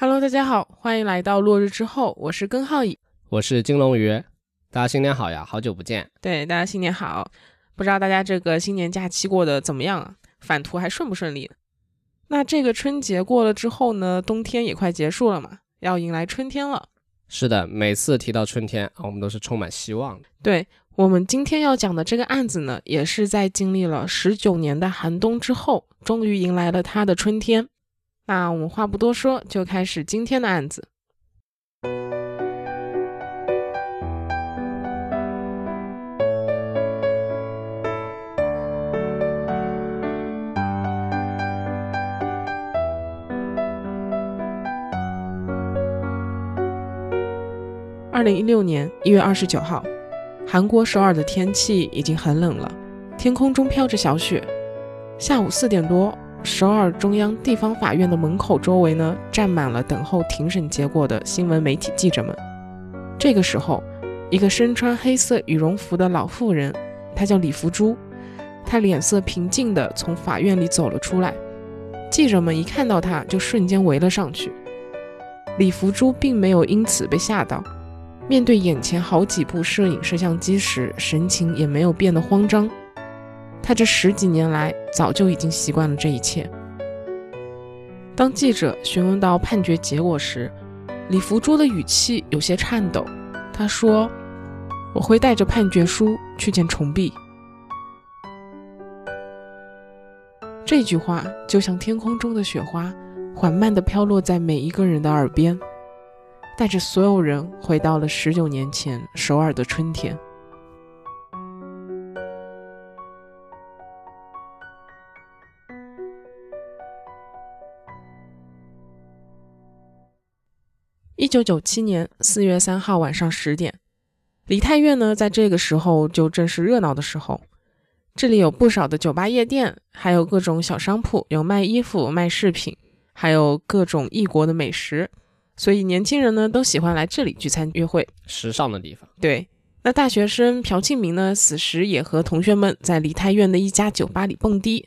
[0.00, 2.96] Hello，大家好，欢迎来到落日之后，我是根浩乙，
[3.30, 4.22] 我是金龙鱼，
[4.70, 6.08] 大家新年好呀，好久不见。
[6.20, 7.28] 对，大家新年好，
[7.74, 10.14] 不知道大家这个新年假期过得怎么样啊？
[10.38, 11.50] 返途还顺不顺利？
[12.28, 16.88] 那这个春节过了之后呢，冬天也快结束了嘛，要迎来春天了。
[17.26, 20.28] 是的，每次提到春天啊，我们都是充满希望的。
[20.44, 27.68] 对我们今天要讲的这个案子呢，也是在经历了十九年的寒冬之后，终于迎来了它的春天。
[28.30, 30.86] 那我们话不多说，就开始今天的案子。
[48.12, 49.82] 二零一六年一月二十九号，
[50.46, 52.70] 韩国首尔的天气已经很冷了，
[53.16, 54.46] 天空中飘着小雪。
[55.18, 56.12] 下午四点多。
[56.44, 62.34] 首尔中央地方法院的门口周围呢，站满了等候庭审结果的新闻媒体记者们。
[63.18, 63.82] 这个时候，
[64.30, 66.74] 一个身穿黑色羽绒服的老妇人，
[67.14, 67.96] 她叫李福珠，
[68.64, 71.34] 她脸色平静地从法院里走了出来。
[72.10, 74.50] 记者们一看到她，就瞬间围了上去。
[75.58, 77.62] 李福珠并没有因此被吓到，
[78.28, 82.70] 面对眼前好几部摄影摄像机时，神情也没有变得慌张。
[83.68, 86.50] 他这十几年来早就已经习惯了这一切。
[88.16, 90.50] 当记者询问到判决结果时，
[91.10, 93.04] 李福珠的语气有些颤抖。
[93.52, 94.10] 他说
[94.96, 97.12] ：“我会带着判决书去见重碧。”
[100.64, 102.90] 这句话就像天空中的雪花，
[103.36, 105.60] 缓慢地飘落在每一个人的耳边，
[106.56, 110.18] 带着所有人回到了十九年前首尔的春天。
[121.18, 123.74] 一九九七年四月三号晚上十点，
[124.46, 127.40] 梨泰院呢，在这个时候就正是热闹的时候。
[128.14, 132.76] 这里有不少的酒吧、夜店，还有各种小商铺，有卖衣服、卖饰品，
[133.12, 135.10] 还有各种异国的美食。
[135.56, 139.10] 所以年轻人呢，都喜欢来这里聚餐约会，时尚的地方。
[139.20, 139.48] 对，
[139.82, 144.86] 那大学生朴庆明呢，此时也和同学们在梨泰院的一家酒吧里蹦迪。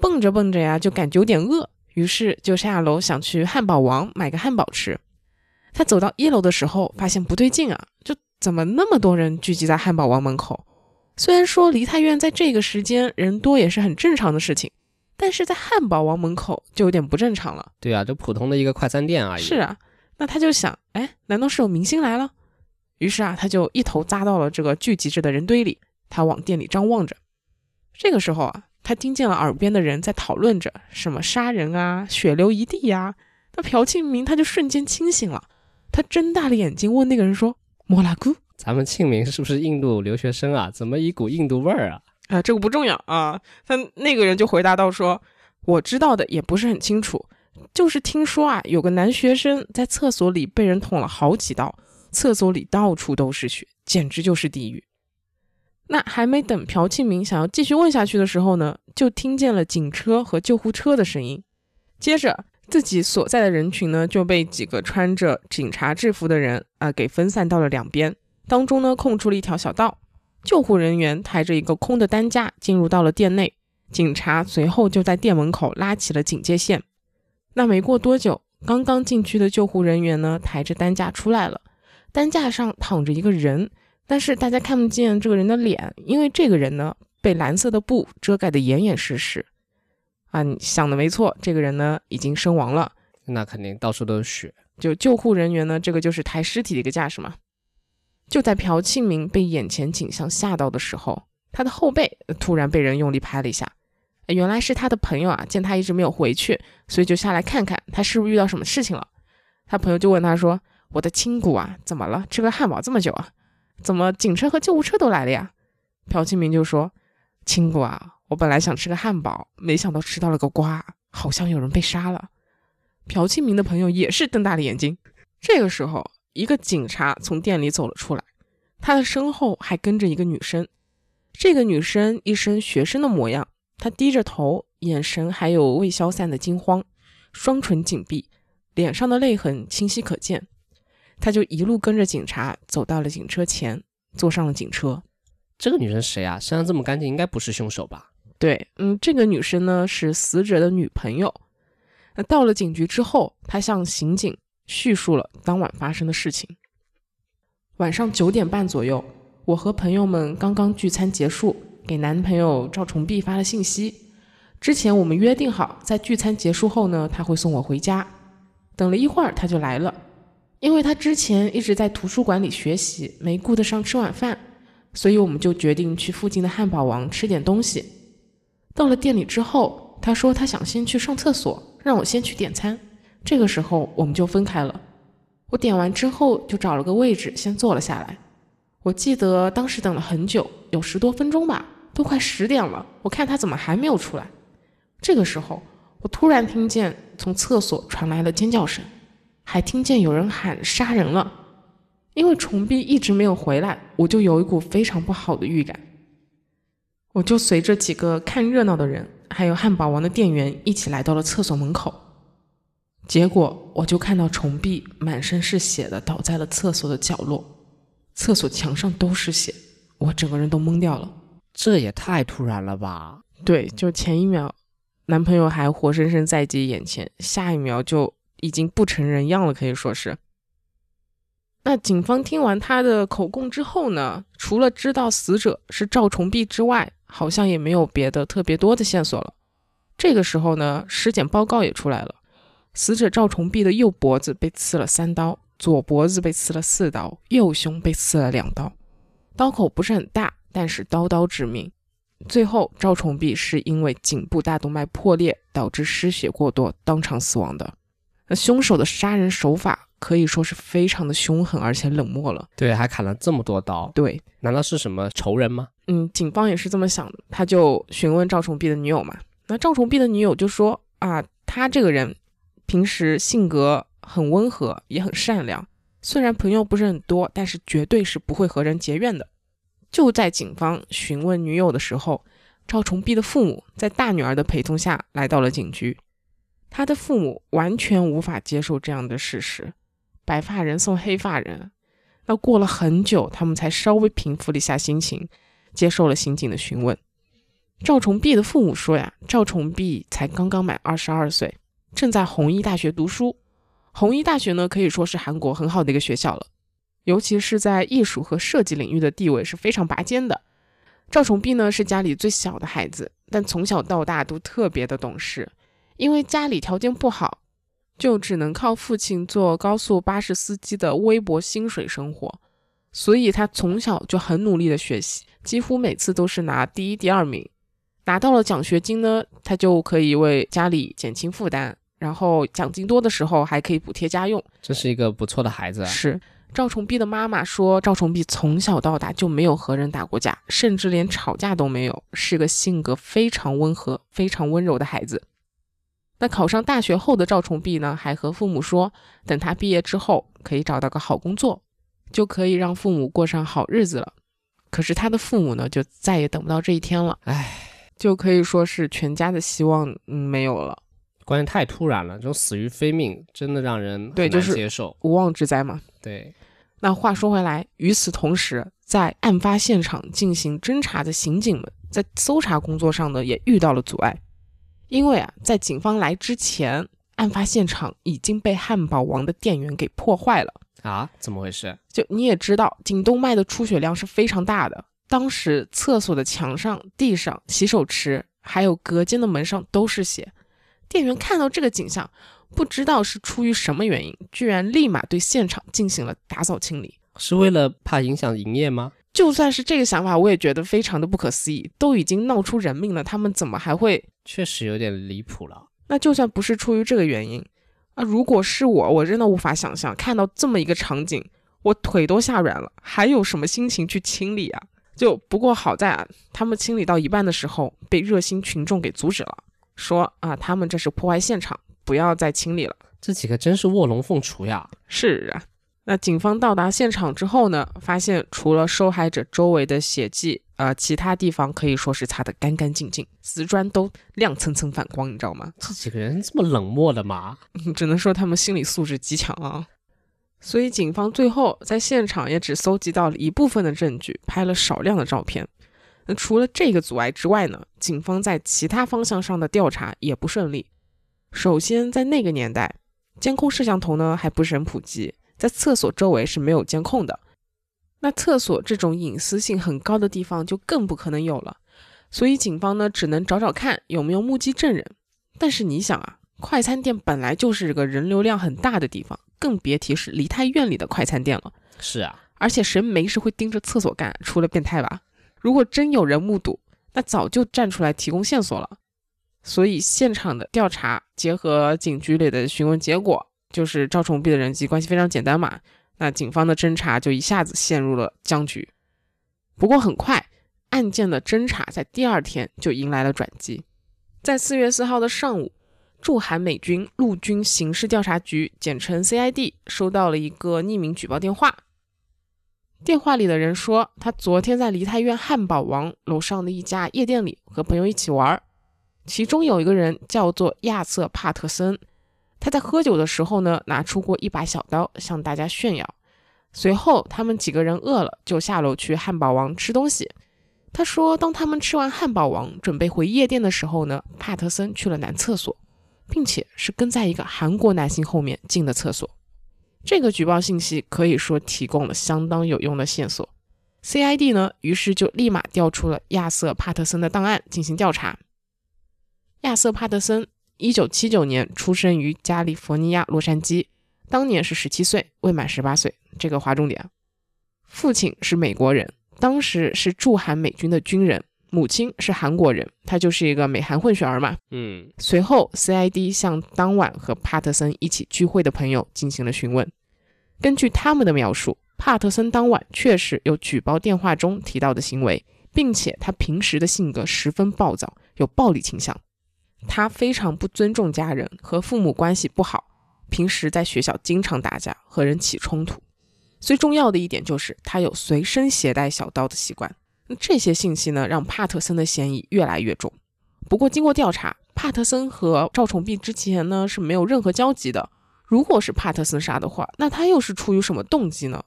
[0.00, 4.98] 蹦着蹦着呀，就感觉有点饿，于是就下楼想去汉堡王买个汉堡吃。
[5.72, 7.86] 他走到一楼的时候，发现不对劲啊！
[8.04, 10.64] 就怎么那么多人聚集在汉堡王门口？
[11.16, 14.70] 虽然说梨泰院在这个时间人多也是很正常的事情，
[15.16, 17.72] 但是在汉堡王门口就有点不正常了。
[17.80, 19.42] 对啊，就普通的一个快餐店而已。
[19.42, 19.76] 是啊，
[20.18, 22.30] 那他就想，哎，难道是有明星来了？
[22.98, 27.16] 于是啊，他就一头扎到了这个聚集着的人堆里，他往店里张望着。
[27.92, 33.14] 这个时候啊，他听见了耳边的人在讨论着什么杀人啊，血流一地呀。
[33.56, 35.42] 那朴庆明他就瞬间清醒了。
[35.90, 37.56] 他睁大了眼睛问那个人说
[37.86, 40.70] ：“莫拉姑，咱们庆明是不是印度留学生啊？
[40.70, 43.40] 怎么一股印度味儿啊？”啊，这个不重要啊。
[43.66, 45.22] 他那个人就回答道：“说
[45.64, 47.24] 我知道的也不是很清楚，
[47.72, 51.74] 就是听说啊，有个男学生在厕所里被人捅了好几刀，
[52.10, 54.84] 厕所里到处都是血，简直就是地狱。”
[55.88, 61.42] 那还没等朴庆明想要继续问下去的时候呢，就听见了警车和救护车的声音，
[61.98, 62.44] 接着。
[62.70, 68.14] 自己所在的人群呢，就被几个穿着警察制服的人啊给分散到了两边，
[68.46, 69.98] 当中呢空出了一条小道。
[70.44, 73.54] 救护人员抬着一个空的担架进入到了店内，
[73.90, 76.82] 警察随后就在店门口拉起了警戒线。
[77.54, 81.60] 那没过多久，刚刚进去的救护人员呢抬着担架出来了，
[82.12, 83.70] 担架上躺着一个人，
[84.06, 89.44] 但是大家看不见这个人的脸，因为这个人呢被蓝色的布遮盖得严严实实。
[90.30, 92.92] 啊，你想的没错，这个人呢已经身亡了。
[93.26, 94.54] 那肯定到处都是血。
[94.78, 97.34] 就救护人员呢，这个就是抬尸体的一个架势嘛。
[98.28, 103.70] 就在朴庆明被眼前景象吓到的时候，他的后背突然被人用力拍了一下。
[104.26, 109.08] 原来是他的朋友啊，见他一直没有回去，所以就下来看看他是不是遇到什么事情了。
[109.66, 110.60] 他朋友就问他说
[110.92, 112.26] ：“我的亲骨啊，怎么了？
[112.28, 113.30] 吃个汉堡这么久啊？
[113.82, 115.52] 怎么警车和救护车都来了呀？”
[116.10, 116.92] 朴庆明就说
[117.46, 122.28] ：“亲骨啊。”我本来想吃个汉堡，没想到吃到了个瓜，好像有人被杀了。
[123.06, 124.98] 朴庆明的朋友也是瞪大了眼睛。
[125.40, 128.22] 这个时候，一个警察从店里走了出来，
[128.80, 130.68] 他的身后还跟着一个女生。
[131.32, 133.48] 这个女生一身学生的模样，
[133.78, 136.84] 她低着头，眼神还有未消散的惊慌，
[137.32, 138.28] 双唇紧闭，
[138.74, 140.48] 脸上的泪痕清晰可见。
[141.20, 143.82] 她就一路跟着警察走到了警车前，
[144.16, 145.02] 坐上了警车。
[145.56, 146.38] 这个女生谁啊？
[146.38, 148.10] 身上这么干净，应该不是凶手吧？
[148.38, 151.34] 对，嗯，这个女生呢是死者的女朋友。
[152.14, 154.36] 那到了警局之后，她向刑警
[154.66, 156.48] 叙述了当晚发生的事情。
[157.78, 159.04] 晚上九点半左右，
[159.44, 161.54] 我和朋友们刚刚聚餐结束，
[161.86, 163.94] 给男朋友赵崇碧发了信息。
[164.60, 168.06] 之前我们约定好，在聚餐结束后呢，他会送我回家。
[168.76, 169.92] 等了一会儿，他就来了。
[170.60, 174.36] 因为他之前一直在图书馆里学习，没顾得上吃晚饭，
[174.94, 177.84] 所以我们就决定去附近的汉堡王吃点东西。
[178.78, 182.78] 到了店里之后，他说他想先去上厕所，让我先去点餐。
[183.24, 184.80] 这个时候我们就分开了。
[185.50, 188.16] 我点完之后就找了个位置先坐了下来。
[188.84, 192.86] 我记得当时等了很久，有十多分钟吧，都快十点了。
[193.02, 194.24] 我看他怎么还没有出来。
[195.00, 195.60] 这个时候，
[196.00, 198.84] 我突然听见从厕所传来了尖叫声。
[199.42, 201.32] 还听见有人喊杀人了，
[202.14, 205.76] 因为崇碧一直没有回来，我就有一股非常不好的预感。
[207.12, 211.94] 我就随着几个看热闹的人，还有汉堡王的店员一起来到了厕所门口。
[213.06, 217.44] 结果我就看到虫碧满身是血的倒在了厕所的角落，
[218.14, 219.54] 厕所墙上都是血，
[219.98, 221.10] 我整个人都懵掉了。
[221.54, 223.20] 这也太突然了吧？
[223.44, 224.54] 对，就前一秒，
[225.06, 228.14] 男朋友还活生生在自己眼前，下一秒就。
[228.40, 230.16] 已经不成人样了，可以说是。
[231.64, 239.34] 那警方听完他的口供之后呢，除了知道死者是赵崇碧之外，好像也没有别的特别多的线索了。
[239.96, 242.14] 这个时候呢，尸检报告也出来了，
[242.74, 248.72] 死者赵崇碧的右脖子被刺了三刀，左脖子被刺了四刀，右胸被刺了两刀，
[249.34, 251.70] 刀口不是很大，但是刀刀致命。
[252.28, 257.74] 最后，赵崇碧是因为颈部大动脉破裂导致失血过多，当场死亡的。
[258.28, 262.48] 那凶手的杀人手法可以说是非常的凶狠，而且冷漠了。
[262.56, 263.90] 对，还砍了这么多刀。
[263.94, 265.68] 对，难道是什么仇人吗？
[265.86, 267.18] 嗯，警方也是这么想的。
[267.30, 269.16] 他就询问赵崇碧的女友嘛。
[269.46, 272.14] 那赵崇碧的女友就说啊，他这个人
[272.66, 275.66] 平时性格很温和，也很善良。
[276.02, 279.28] 虽然朋友不是很多，但是绝对是不会和人结怨的。
[279.90, 282.24] 就在警方询问女友的时候，
[282.66, 285.96] 赵崇碧的父母在大女儿的陪同下来到了警局。
[286.70, 289.72] 他的父母完全无法接受这样的事实，
[290.28, 291.70] 白发人送黑发人。
[292.26, 295.26] 那过了很久，他们才稍微平复了一下心情，
[295.72, 296.98] 接受了刑警的询问。
[297.82, 301.56] 赵崇碧的父母说呀，赵崇碧才刚刚满二十二岁，
[301.94, 303.36] 正在弘一大学读书。
[303.92, 306.46] 弘一大学呢，可以说是韩国很好的一个学校了，
[307.04, 310.42] 尤其是在艺术和设计领域的地位是非常拔尖的。
[311.10, 315.50] 赵崇碧呢，是家里最小的孩子，但从小到大都特别的懂事。
[315.96, 317.38] 因为家里条件不好，
[317.98, 322.32] 就只能靠父亲做高速巴士司机的微薄薪水生活，
[322.92, 327.46] 所以他从小就很努力的学习，几乎每次都是拿第一、第二名。
[328.04, 334.42] 拿到了奖学金呢，他就可以为家里减轻负担，然后奖金多的时候还可以补贴家用。
[334.62, 335.82] 这是一个不错的孩子。
[335.82, 336.18] 啊是
[336.54, 345.22] 赵崇碧的妈妈说，赵崇碧从小到大就没有和人打过架，甚至连吵架都没有，是个性格非常温和、非常温柔的孩子。
[346.20, 348.92] 那考上大学后的赵崇碧呢，还和父母说，
[349.24, 351.62] 等他毕业之后可以找到个好工作，
[352.10, 354.12] 就可以让父母过上好日子了。
[354.70, 357.18] 可是他的父母呢，就再也等不到这一天了。
[357.24, 357.48] 唉，
[357.96, 360.76] 就可以说是全家的希望嗯没有了。
[361.24, 365.80] 关键太突然了，这种死于非命，真的让人对就是接受无妄之灾嘛。
[366.02, 366.34] 对。
[366.80, 374.16] 那话说回来，与此同时，在案发现场进行侦查的刑警们，在搜查工作上呢，也遇到了阻碍。
[374.88, 380.52] 因为啊，在警方来之前，案发现场已经被汉堡王的店员给破坏了
[380.82, 381.08] 啊？
[381.18, 381.78] 怎么回事？
[381.92, 384.84] 就你也知道，颈动脉的出血量是非常大的。
[385.08, 390.32] 当时厕所的墙上、地上、洗手池还有隔间的门上都是血。
[390.88, 392.10] 店员看到这个景象，
[392.54, 396.94] 不知道是出于什么原因，居然立马对现场进行了打扫清理。
[397.16, 398.92] 是为了怕影响营业吗？
[399.12, 401.70] 就算是这个想法，我也觉得非常的不可思议。
[401.78, 404.02] 都已经闹出人命了，他们怎么还会？
[404.28, 405.70] 确实有点离谱了。
[405.86, 407.42] 那就算不是出于这个原因，
[407.94, 411.24] 啊，如果是我，我真的无法想象看到这么一个场景，
[411.62, 414.62] 我腿都吓软了，还有什么心情去清理啊？
[414.94, 419.38] 就不过好在啊，他们清理到一半的时候，被热心群众给阻止了，
[419.76, 422.76] 说啊，他们这是破坏现场，不要再清理了。
[423.00, 424.68] 这几个真是卧龙凤雏呀！
[424.88, 425.42] 是啊。
[425.90, 435.50] 那警方到达现场之后呢，发现除了受害者周围的血迹，呃，其他地方可以说是擦得干干净净，瓷砖都亮蹭蹭反光，你知道吗？
[435.58, 437.38] 这几个人这么冷漠的吗？
[437.74, 439.66] 只能说他们心理素质极强啊。
[440.40, 445.48] 所以警方最后在现场也只搜集到了一部分的证据，拍了少量的照片。
[446.04, 450.66] 那除了这个阻碍之外呢，警方在其他方向上的调查也不顺利。
[451.32, 452.74] 首先，在那个年代。
[453.18, 457.20] 监控摄像头呢还不是很普及，在厕所周围是没有监控的。
[458.00, 461.56] 那厕所这种隐私性很高的地方就更不可能有了，
[462.10, 464.84] 所以警方呢只能找找看有没有目击证人。
[465.38, 471.52] 但是你想啊，快餐店本来就是个人流量很大的地方，更别提是梨泰院里的快餐店了。
[471.80, 474.12] 是啊，而且谁没事会盯着厕所干？
[474.24, 475.00] 除了变态吧？
[475.40, 476.58] 如果真有人目睹，
[476.92, 478.68] 那早就站出来提供线索了。
[479.42, 485.60] 所以现场的调查结合警局里的询问结果，就是赵崇碧的人际关系非常简单嘛。
[485.98, 488.68] 那警方的侦查就一下子陷入了僵局。
[489.56, 490.24] 不过很快，
[490.70, 493.64] 案件的侦查在第二天就迎来了转机。
[494.22, 495.52] 在四月四号的上午，
[496.00, 501.56] 驻韩美军陆军刑事调查局（简称 CID） 收到了一个匿名举报电话。
[502.84, 508.40] 电话里的人说，他昨天在梨泰院汉堡王楼上的一家夜店里和朋友一起玩，
[509.04, 511.76] 其中有一个人叫做亚瑟·帕特森。
[512.40, 515.94] 他在喝酒的时候呢，拿出过一把小刀向大家炫耀。
[516.52, 520.08] 随后，他们几个人饿了，就下楼去汉堡王吃东西。
[520.72, 525.56] 他说，当他们吃完汉堡王，准备回夜店的时候呢，帕特森去了男厕所，
[526.08, 529.08] 并且是跟在一个韩国男性后面进的厕所。
[529.84, 533.28] 这个举报信息可以说提供了相当有用的线索。
[533.82, 538.18] CID 呢，于是就立马调出了亚瑟·帕特森的档案进行调查。
[539.42, 540.26] 亚瑟·帕特森，
[540.58, 543.66] 一九七九年出生于加利福尼亚洛杉矶，
[544.08, 545.94] 当年是十七岁，未满十八岁。
[546.18, 546.84] 这个划重点。
[547.62, 554.36] 父亲是美国人，当时是驻韩美军的军人；母亲是韩国人，他就是一个美韩混血儿嘛。
[554.50, 559.70] 嗯，随后，CID 向当晚和帕特森一起聚会的朋友进行了询问。
[560.40, 569.00] 根据他们的描述，帕特森当晚确实有举报电话中提到的行为，并且他平时的性格十分暴躁，有暴力倾向。
[569.66, 572.64] 他非常不尊重家人，和父母关系不好，
[573.10, 575.80] 平时在学校经常打架，和人起冲突。
[576.38, 579.74] 最重要的一点就是他有随身携带小刀的习惯。
[580.20, 582.92] 这些信息呢，让帕特森的嫌疑越来越重。
[583.48, 587.90] 不过经过调查，帕特森和赵崇碧之前呢是没有任何交集的。
[588.24, 591.42] 如果是帕特森杀的话，那他又是出于什么动机呢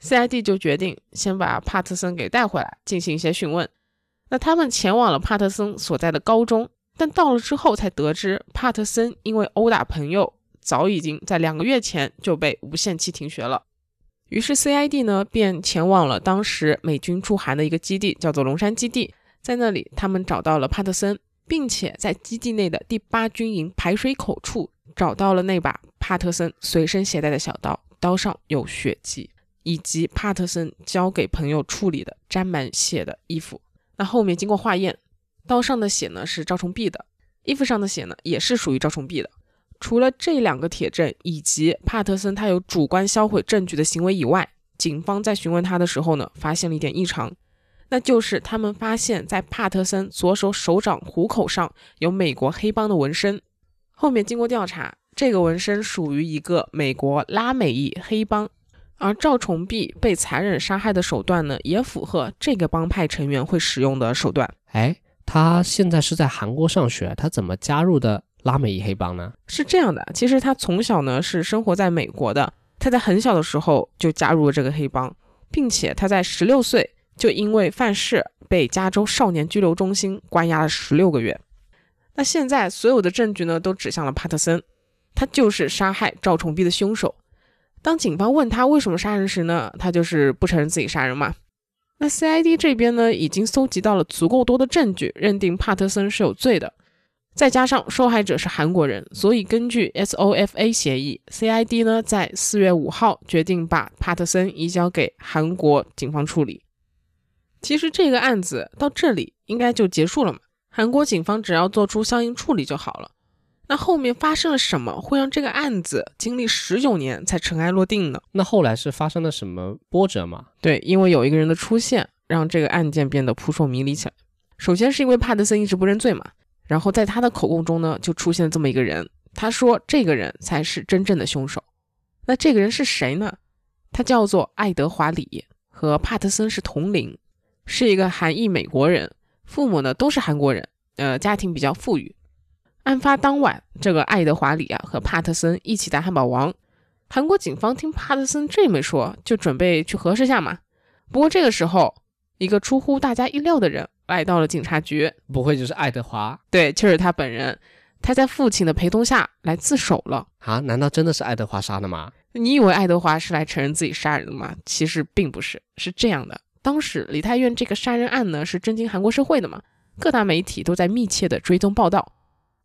[0.00, 3.68] ？CID 就决定先把帕特森给带回来进行一些讯问。
[4.28, 13.62] 那他们前往了帕特森所在的高中，但到了之后才得知，帕特森因为殴打朋友，早已经在两个月前就被无限期停学了。
[14.28, 19.14] 于是 CID 呢便前往了当时美军驻韩的一个基地，叫做龙山基地。
[19.40, 25.80] 在那里，他们找到了帕特森，并且在基地内的第八军营排水口处找到了那把。
[26.00, 29.28] 帕特森随身携带的小刀，刀上有血迹，
[29.62, 33.60] 以及帕特森交给朋友处理的沾满血的衣服。
[33.96, 34.96] 那后面经过化验，
[35.48, 37.04] 刀上的血呢是赵崇碧的，
[37.42, 39.28] 衣服上的血呢也是属于赵崇碧的。
[39.80, 47.32] 除了这两个铁证以及帕特森他有主观销毁证据的行为以外，警方在询问他的时候呢，发现了一点异常，
[47.88, 53.40] 那就是他们发现，在帕特森左手手掌虎口上有美国黑帮的纹身。
[53.90, 54.94] 后面经过调查。
[55.16, 58.48] 这个纹身属于一个美国拉美裔黑帮，
[58.98, 64.48] 而赵崇碧被残忍杀害的手段呢，也符合这个帮派成员会使用的手段。
[64.66, 64.94] 哎，
[65.30, 69.30] 他现在是在韩国上学，他怎么加入的拉美裔黑帮呢？
[69.46, 75.14] 是这样的，其实他从小呢是生活在美国的，他在很小的时候就加入了这个黑帮，
[75.50, 81.38] 并且他在十六岁就因为犯事被加州少年拘留中心关押了十六个月。
[82.14, 84.62] 那现在所有的证据呢都指向了帕特森。
[85.14, 87.12] 他就是杀害赵崇碧的凶手。
[87.82, 91.34] 当警方问他为什么杀人时呢，他就是不承认自己杀人嘛。
[91.98, 96.72] 那 CID 这边呢，已经搜集到了足够多的证据，认定帕特森是有罪的。
[97.34, 106.62] 再加上受害者是韩国人，所以根据 SOFA 协议，CID 呢在四月五号决定把帕特森移交给韩国警方处理。
[107.60, 110.38] 其实这个案子到这里应该就结束了嘛，
[110.70, 113.10] 韩国警方只要做出相应处理就好了。
[113.68, 118.20] 那后面发生了什么，会让这个案子经历十九年才尘埃落定呢？
[118.32, 120.46] 那后来是发生了什么波折吗？
[120.60, 124.14] 对，因为有一个人的出现，让这个案件变得扑朔迷离起来。
[124.56, 126.24] 首先是因为帕特森一直不认罪嘛，
[126.66, 131.62] 然后在他的口供中呢，就出现了这么一个人，他说这个人才是真正的凶手。
[132.26, 133.36] 那这个人是谁呢？
[133.92, 137.16] 他叫做爱德华里，和帕特森是同龄，
[137.66, 139.10] 是一个韩裔美国人，
[139.44, 142.14] 父母呢都是韩国人，呃，家庭比较富裕。
[142.88, 146.54] 案发当晚，这个爱德华里啊和帕特森一起在汉堡王。
[147.10, 150.60] 韩国警方听帕特森这么说，就准备去核实下嘛。
[151.12, 151.94] 不过这个时候，
[152.38, 156.40] 一个出乎大家意料的人来到了警察局，不会就是爱德华？
[156.50, 157.58] 对，就是他本人。
[158.00, 160.26] 他在父亲的陪同下来自首了。
[160.38, 160.60] 啊？
[160.60, 162.10] 难道真的是爱德华杀的吗？
[162.32, 164.56] 你以为爱德华是来承认自己杀人的吗？
[164.64, 166.40] 其实并不是，是这样的。
[166.62, 169.60] 当时李泰院这个杀人案呢，是震惊韩国社会的嘛，
[169.98, 172.14] 各大媒体都在密切的追踪报道。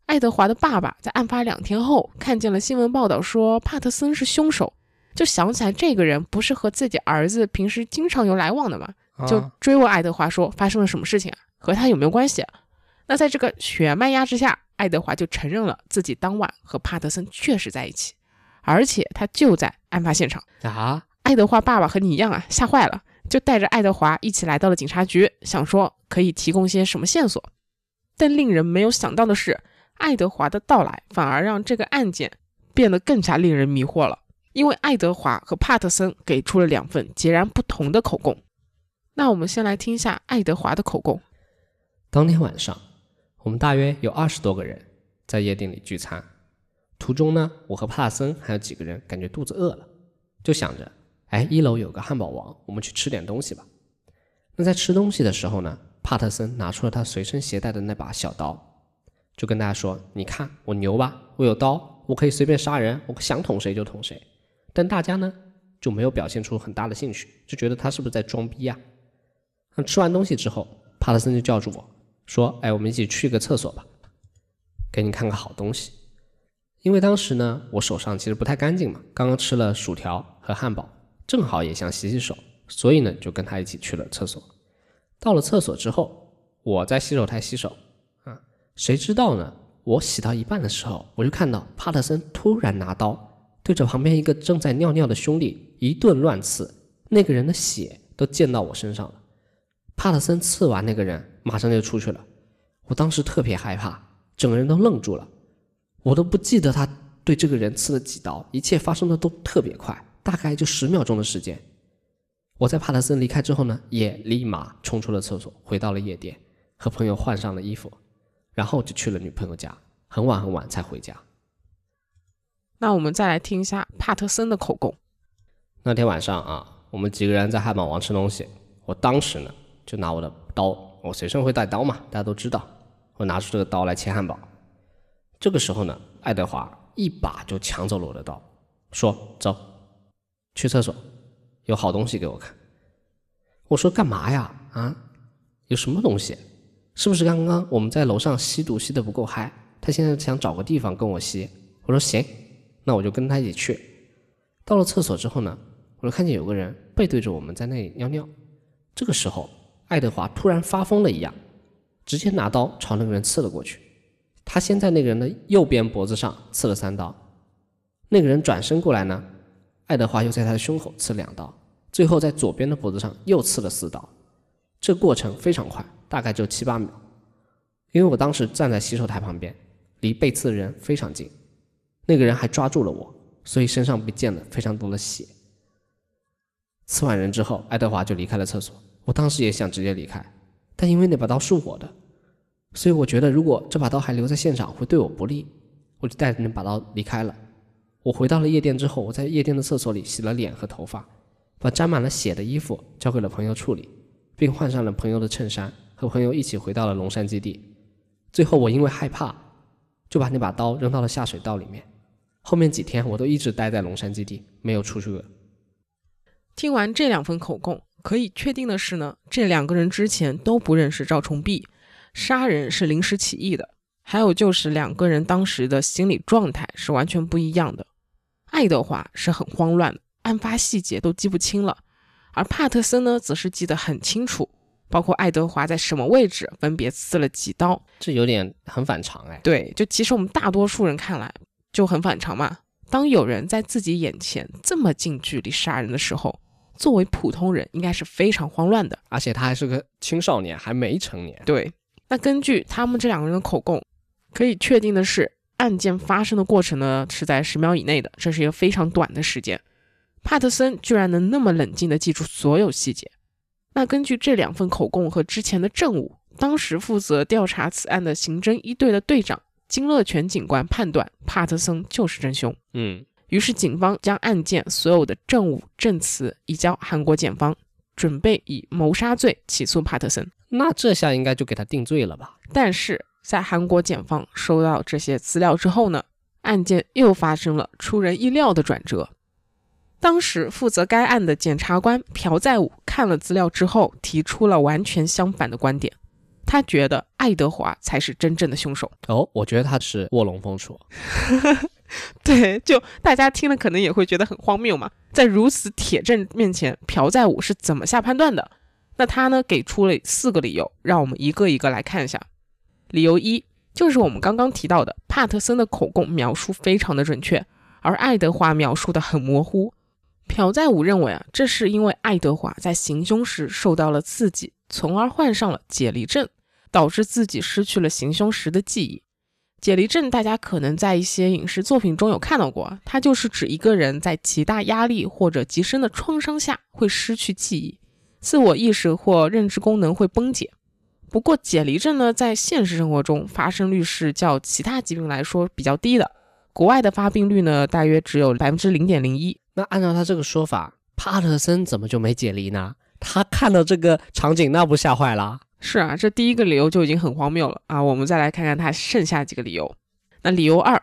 [0.06, 4.72] 爱德华的爸爸在案发两天后看见了新闻报道说帕特森是凶手，
[5.14, 8.88] 就想起来这个人不是和自己儿子平时经常有来往的吗？
[9.26, 12.54] 就啊追问爱德华说发生了什么事情啊，和他有没有关系啊？
[13.06, 18.14] 那在这个血脉压制下，爱德华就承认了自己当晚和帕特森确实在一起，
[18.62, 20.42] 而且他就在案发现场。
[20.62, 27.42] 啊，爱德华爸爸和你一样啊，吓坏了，就带着爱德华一起来到了警察局，想说可以提供些什么线索。
[28.16, 29.60] 但令人没有想到的是，
[29.94, 32.30] 爱德华的到来反而让这个案件
[32.74, 34.18] 变得更加令人迷惑了，
[34.52, 38.36] 因为爱德华和帕特森给出了两份截然不同的口供。
[39.14, 41.20] 那我们先来听一下爱德华的口供。
[42.10, 42.76] 当天晚上，
[43.42, 44.80] 我们大约有二十多个人
[45.26, 46.22] 在夜店里聚餐。
[46.98, 49.86] 途中呢，我和帕特森还有几个人感觉肚子饿了，
[50.42, 50.90] 就想着，
[51.26, 53.64] 哎，一楼有个汉堡王，我们去吃点东西吧。
[54.56, 58.73] 那在吃东西的时候呢，帕特森拿出了他随身携带的那把小刀，
[59.36, 64.20] 就跟大家说：“你看我牛吧，我有刀，我可以随便杀人，我想捅谁就捅谁。”
[64.72, 65.32] 但大家呢
[65.80, 68.78] 就没有表现出很大的兴趣，就觉得他是不是在装逼呀、
[69.74, 70.66] 那吃完东西之后，
[71.00, 71.84] 帕特森就叫住我
[72.26, 73.84] 说：“哎，我们一起去个厕所吧，
[74.92, 75.92] 给你看个好东西。”
[76.82, 80.88] 因为当时呢，我手上其实不太干净嘛，刚刚吃了薯条和汉堡，
[81.26, 82.36] 正好也想洗洗手，
[82.68, 84.42] 所以呢，就跟他一起去了厕所。
[85.18, 86.30] 到了厕所之后，
[86.62, 87.74] 我在洗手台洗手，
[88.76, 89.52] 谁知道呢？
[89.84, 93.18] 我洗到一半的时候，我就看到帕特森突然拿刀
[93.62, 96.74] 对着旁边一个正在尿尿的兄弟一顿乱刺，
[97.08, 99.14] 那个人的血都溅到我身上了。
[99.94, 102.24] 帕特森刺完那个人，马上就出去了。
[102.86, 104.02] 我当时特别害怕，
[104.36, 105.28] 整个人都愣住了。
[106.02, 106.88] 我都不记得他
[107.22, 111.58] 对这个人刺了几刀，一切发生的都特别快，大概就十秒钟的时间。
[112.58, 116.36] 我在帕特森离开之后呢，也立马冲出了厕所，回到了夜店，
[116.76, 117.92] 和朋友换上了衣服，
[118.54, 119.76] 然后就去了女朋友家，
[120.08, 121.16] 很晚很晚才回家。
[122.78, 124.94] 那我们再来听一下帕特森的口供。
[125.82, 128.48] 那天晚上啊，我们几个人在汉堡王吃东西，
[128.84, 129.52] 我当时呢
[129.84, 132.66] 就拿我的刀，我随身会带刀嘛，大家都知道，
[133.16, 134.38] 我拿出这个刀来切汉堡。
[135.38, 138.40] 这个时候呢，爱德华一把就抢走了我的刀，
[138.92, 139.56] 说：“走，
[140.54, 140.94] 去厕所，
[141.64, 142.54] 有好东西给我看。”
[143.68, 144.54] 我说：“干嘛呀？
[144.72, 144.94] 啊，
[145.66, 146.36] 有什么东西？
[146.94, 149.52] 是不是刚刚我们在楼上吸毒吸得不够嗨？
[149.80, 151.48] 他现在想找个地方跟我吸。”
[151.86, 152.24] 我说：“行，
[152.84, 153.80] 那我就跟他一起去。”
[154.64, 155.58] 到了厕所之后呢，
[156.00, 158.26] 我就看见有个人背对着我们在那里尿尿。
[158.94, 159.50] 这个时候，
[159.88, 161.34] 爱德华突然发疯了一样，
[162.06, 163.80] 直接拿刀朝那个人刺了过去。
[164.44, 167.14] 他先在那个人的右边脖子上刺了三刀，
[168.08, 169.22] 那个人转身过来呢，
[169.86, 171.52] 爱德华又在他的胸口刺两刀，
[171.92, 174.08] 最后在左边的脖子上又刺了四刀。
[174.80, 176.88] 这过程非常快，大概就七八秒。
[177.92, 179.54] 因为我当时站在洗手台旁边，
[180.00, 181.30] 离被刺的人非常近，
[182.06, 183.14] 那个人还抓住了我，
[183.44, 185.24] 所以身上被溅了非常多的血。
[186.86, 188.74] 刺完人之后，爱德华就离开了厕所。
[189.04, 190.24] 我当时也想直接离开，
[190.74, 191.88] 但因为那把刀是我的，
[192.74, 195.46] 所以我觉得如果这把刀还留在现场会对我不利，
[196.00, 197.34] 我就带着那把刀离开了。
[198.02, 201.06] 我回到了夜店之后，我在夜店的厕所里洗了脸和头发，
[201.58, 203.88] 把沾满了血的衣服交给了朋友处理，
[204.36, 207.74] 并换上了朋友的衬衫，和朋友一起回到了龙山基地。
[208.32, 209.34] 最后，我因为害怕，
[210.08, 211.84] 就把那把刀扔到了下水道里面。
[212.42, 215.24] 后面几天我都一直待在龙山基地，没有出去过。
[216.56, 221.66] 听完这两份口供，可以确定的是呢，这两个人之前都不认识赵崇碧，
[222.12, 223.70] 杀人是临时起意的。
[224.02, 227.86] 还有就是两个人当时的心理状态是完全不一样的。
[228.50, 231.78] 爱德华是很慌乱，案发细节都记不清了，
[232.34, 234.50] 而帕特森呢，则是记得很清楚，
[234.94, 237.82] 包括爱德华在什么位置分别刺了几刀。
[237.98, 239.40] 这有点很反常哎。
[239.42, 241.28] 对，就其实我们大多数人看来
[241.72, 242.58] 就很反常嘛。
[242.88, 246.38] 当有人在自己眼前这么近距离杀人的时候，
[246.76, 248.96] 作为普通人应该是非常慌乱的。
[249.08, 251.42] 而且他还是个青少年，还没成年。
[251.44, 251.72] 对，
[252.08, 253.84] 那根据他们这两个人的口供，
[254.32, 259.60] 可以确定的是，案件发生的过程呢是在十秒以内的，这是一个非常短的时间。
[260.22, 263.10] 帕特森居然能那么冷静地记住所有细节。
[263.74, 272.54] 那根据这两份口供和之前的证物，当时负责调查此案的刑侦一队的队长金乐全警官判断帕特森就是真凶。
[272.72, 277.54] 嗯，于是警方将案件所有的证物、证词移交韩国检方，
[277.96, 280.30] 准备以谋杀罪起诉帕特森。
[280.48, 282.38] 那这下应该就给他定罪了吧？
[282.52, 286.04] 但是在韩国检方收到这些资料之后呢，
[286.42, 289.10] 案件又发生了出人意料的转折。
[290.04, 295.90] 当时负责该案的检察官朴在武看了资料之后，提出了完全相反的观点。
[296.44, 298.92] 他觉得爱德华才是真正的凶手。
[299.08, 300.78] 哦，我觉得他是卧龙凤雏。
[302.22, 304.90] 对，就大家听了可能也会觉得很荒谬嘛。
[305.10, 308.50] 在如此铁证面前，朴在武是怎么下判断的？
[308.98, 312.20] 那他呢，给出了四个理由，让我们一个一个来看一下。
[312.90, 317.46] 理由一就是我们刚刚提到的，帕特森的口供描述非常的准确，
[317.80, 319.72] 而爱德华描述的很模糊。
[320.26, 326.28] 朴在武认为啊，这是因为爱德华在行凶时受到了刺激，从而患上了解离症，
[326.70, 329.02] 导致自己失去了行凶时的记忆。
[329.60, 337.78] 解离症大家可能在一些影视作品中有看到过，它就是指一个人在极大压力或者极深的创伤下会失去记忆，
[338.20, 340.50] 自我意识或认知功能会崩解。
[341.10, 346.10] 不过解离症呢，在现实生活中发生率是较其他疾病来说比较低的，
[346.52, 349.38] 国外的发病率呢大约只有百分之零点零一。
[349.54, 352.74] 那按照他这个说法，帕特森怎么就没解离呢？
[353.00, 355.40] 他看到这个场景，那不吓坏了？
[355.60, 357.82] 是啊，这第一个理由就已经很荒谬了啊！
[357.82, 359.74] 我们再来看看他剩下几个理由。
[360.22, 360.82] 那理由二，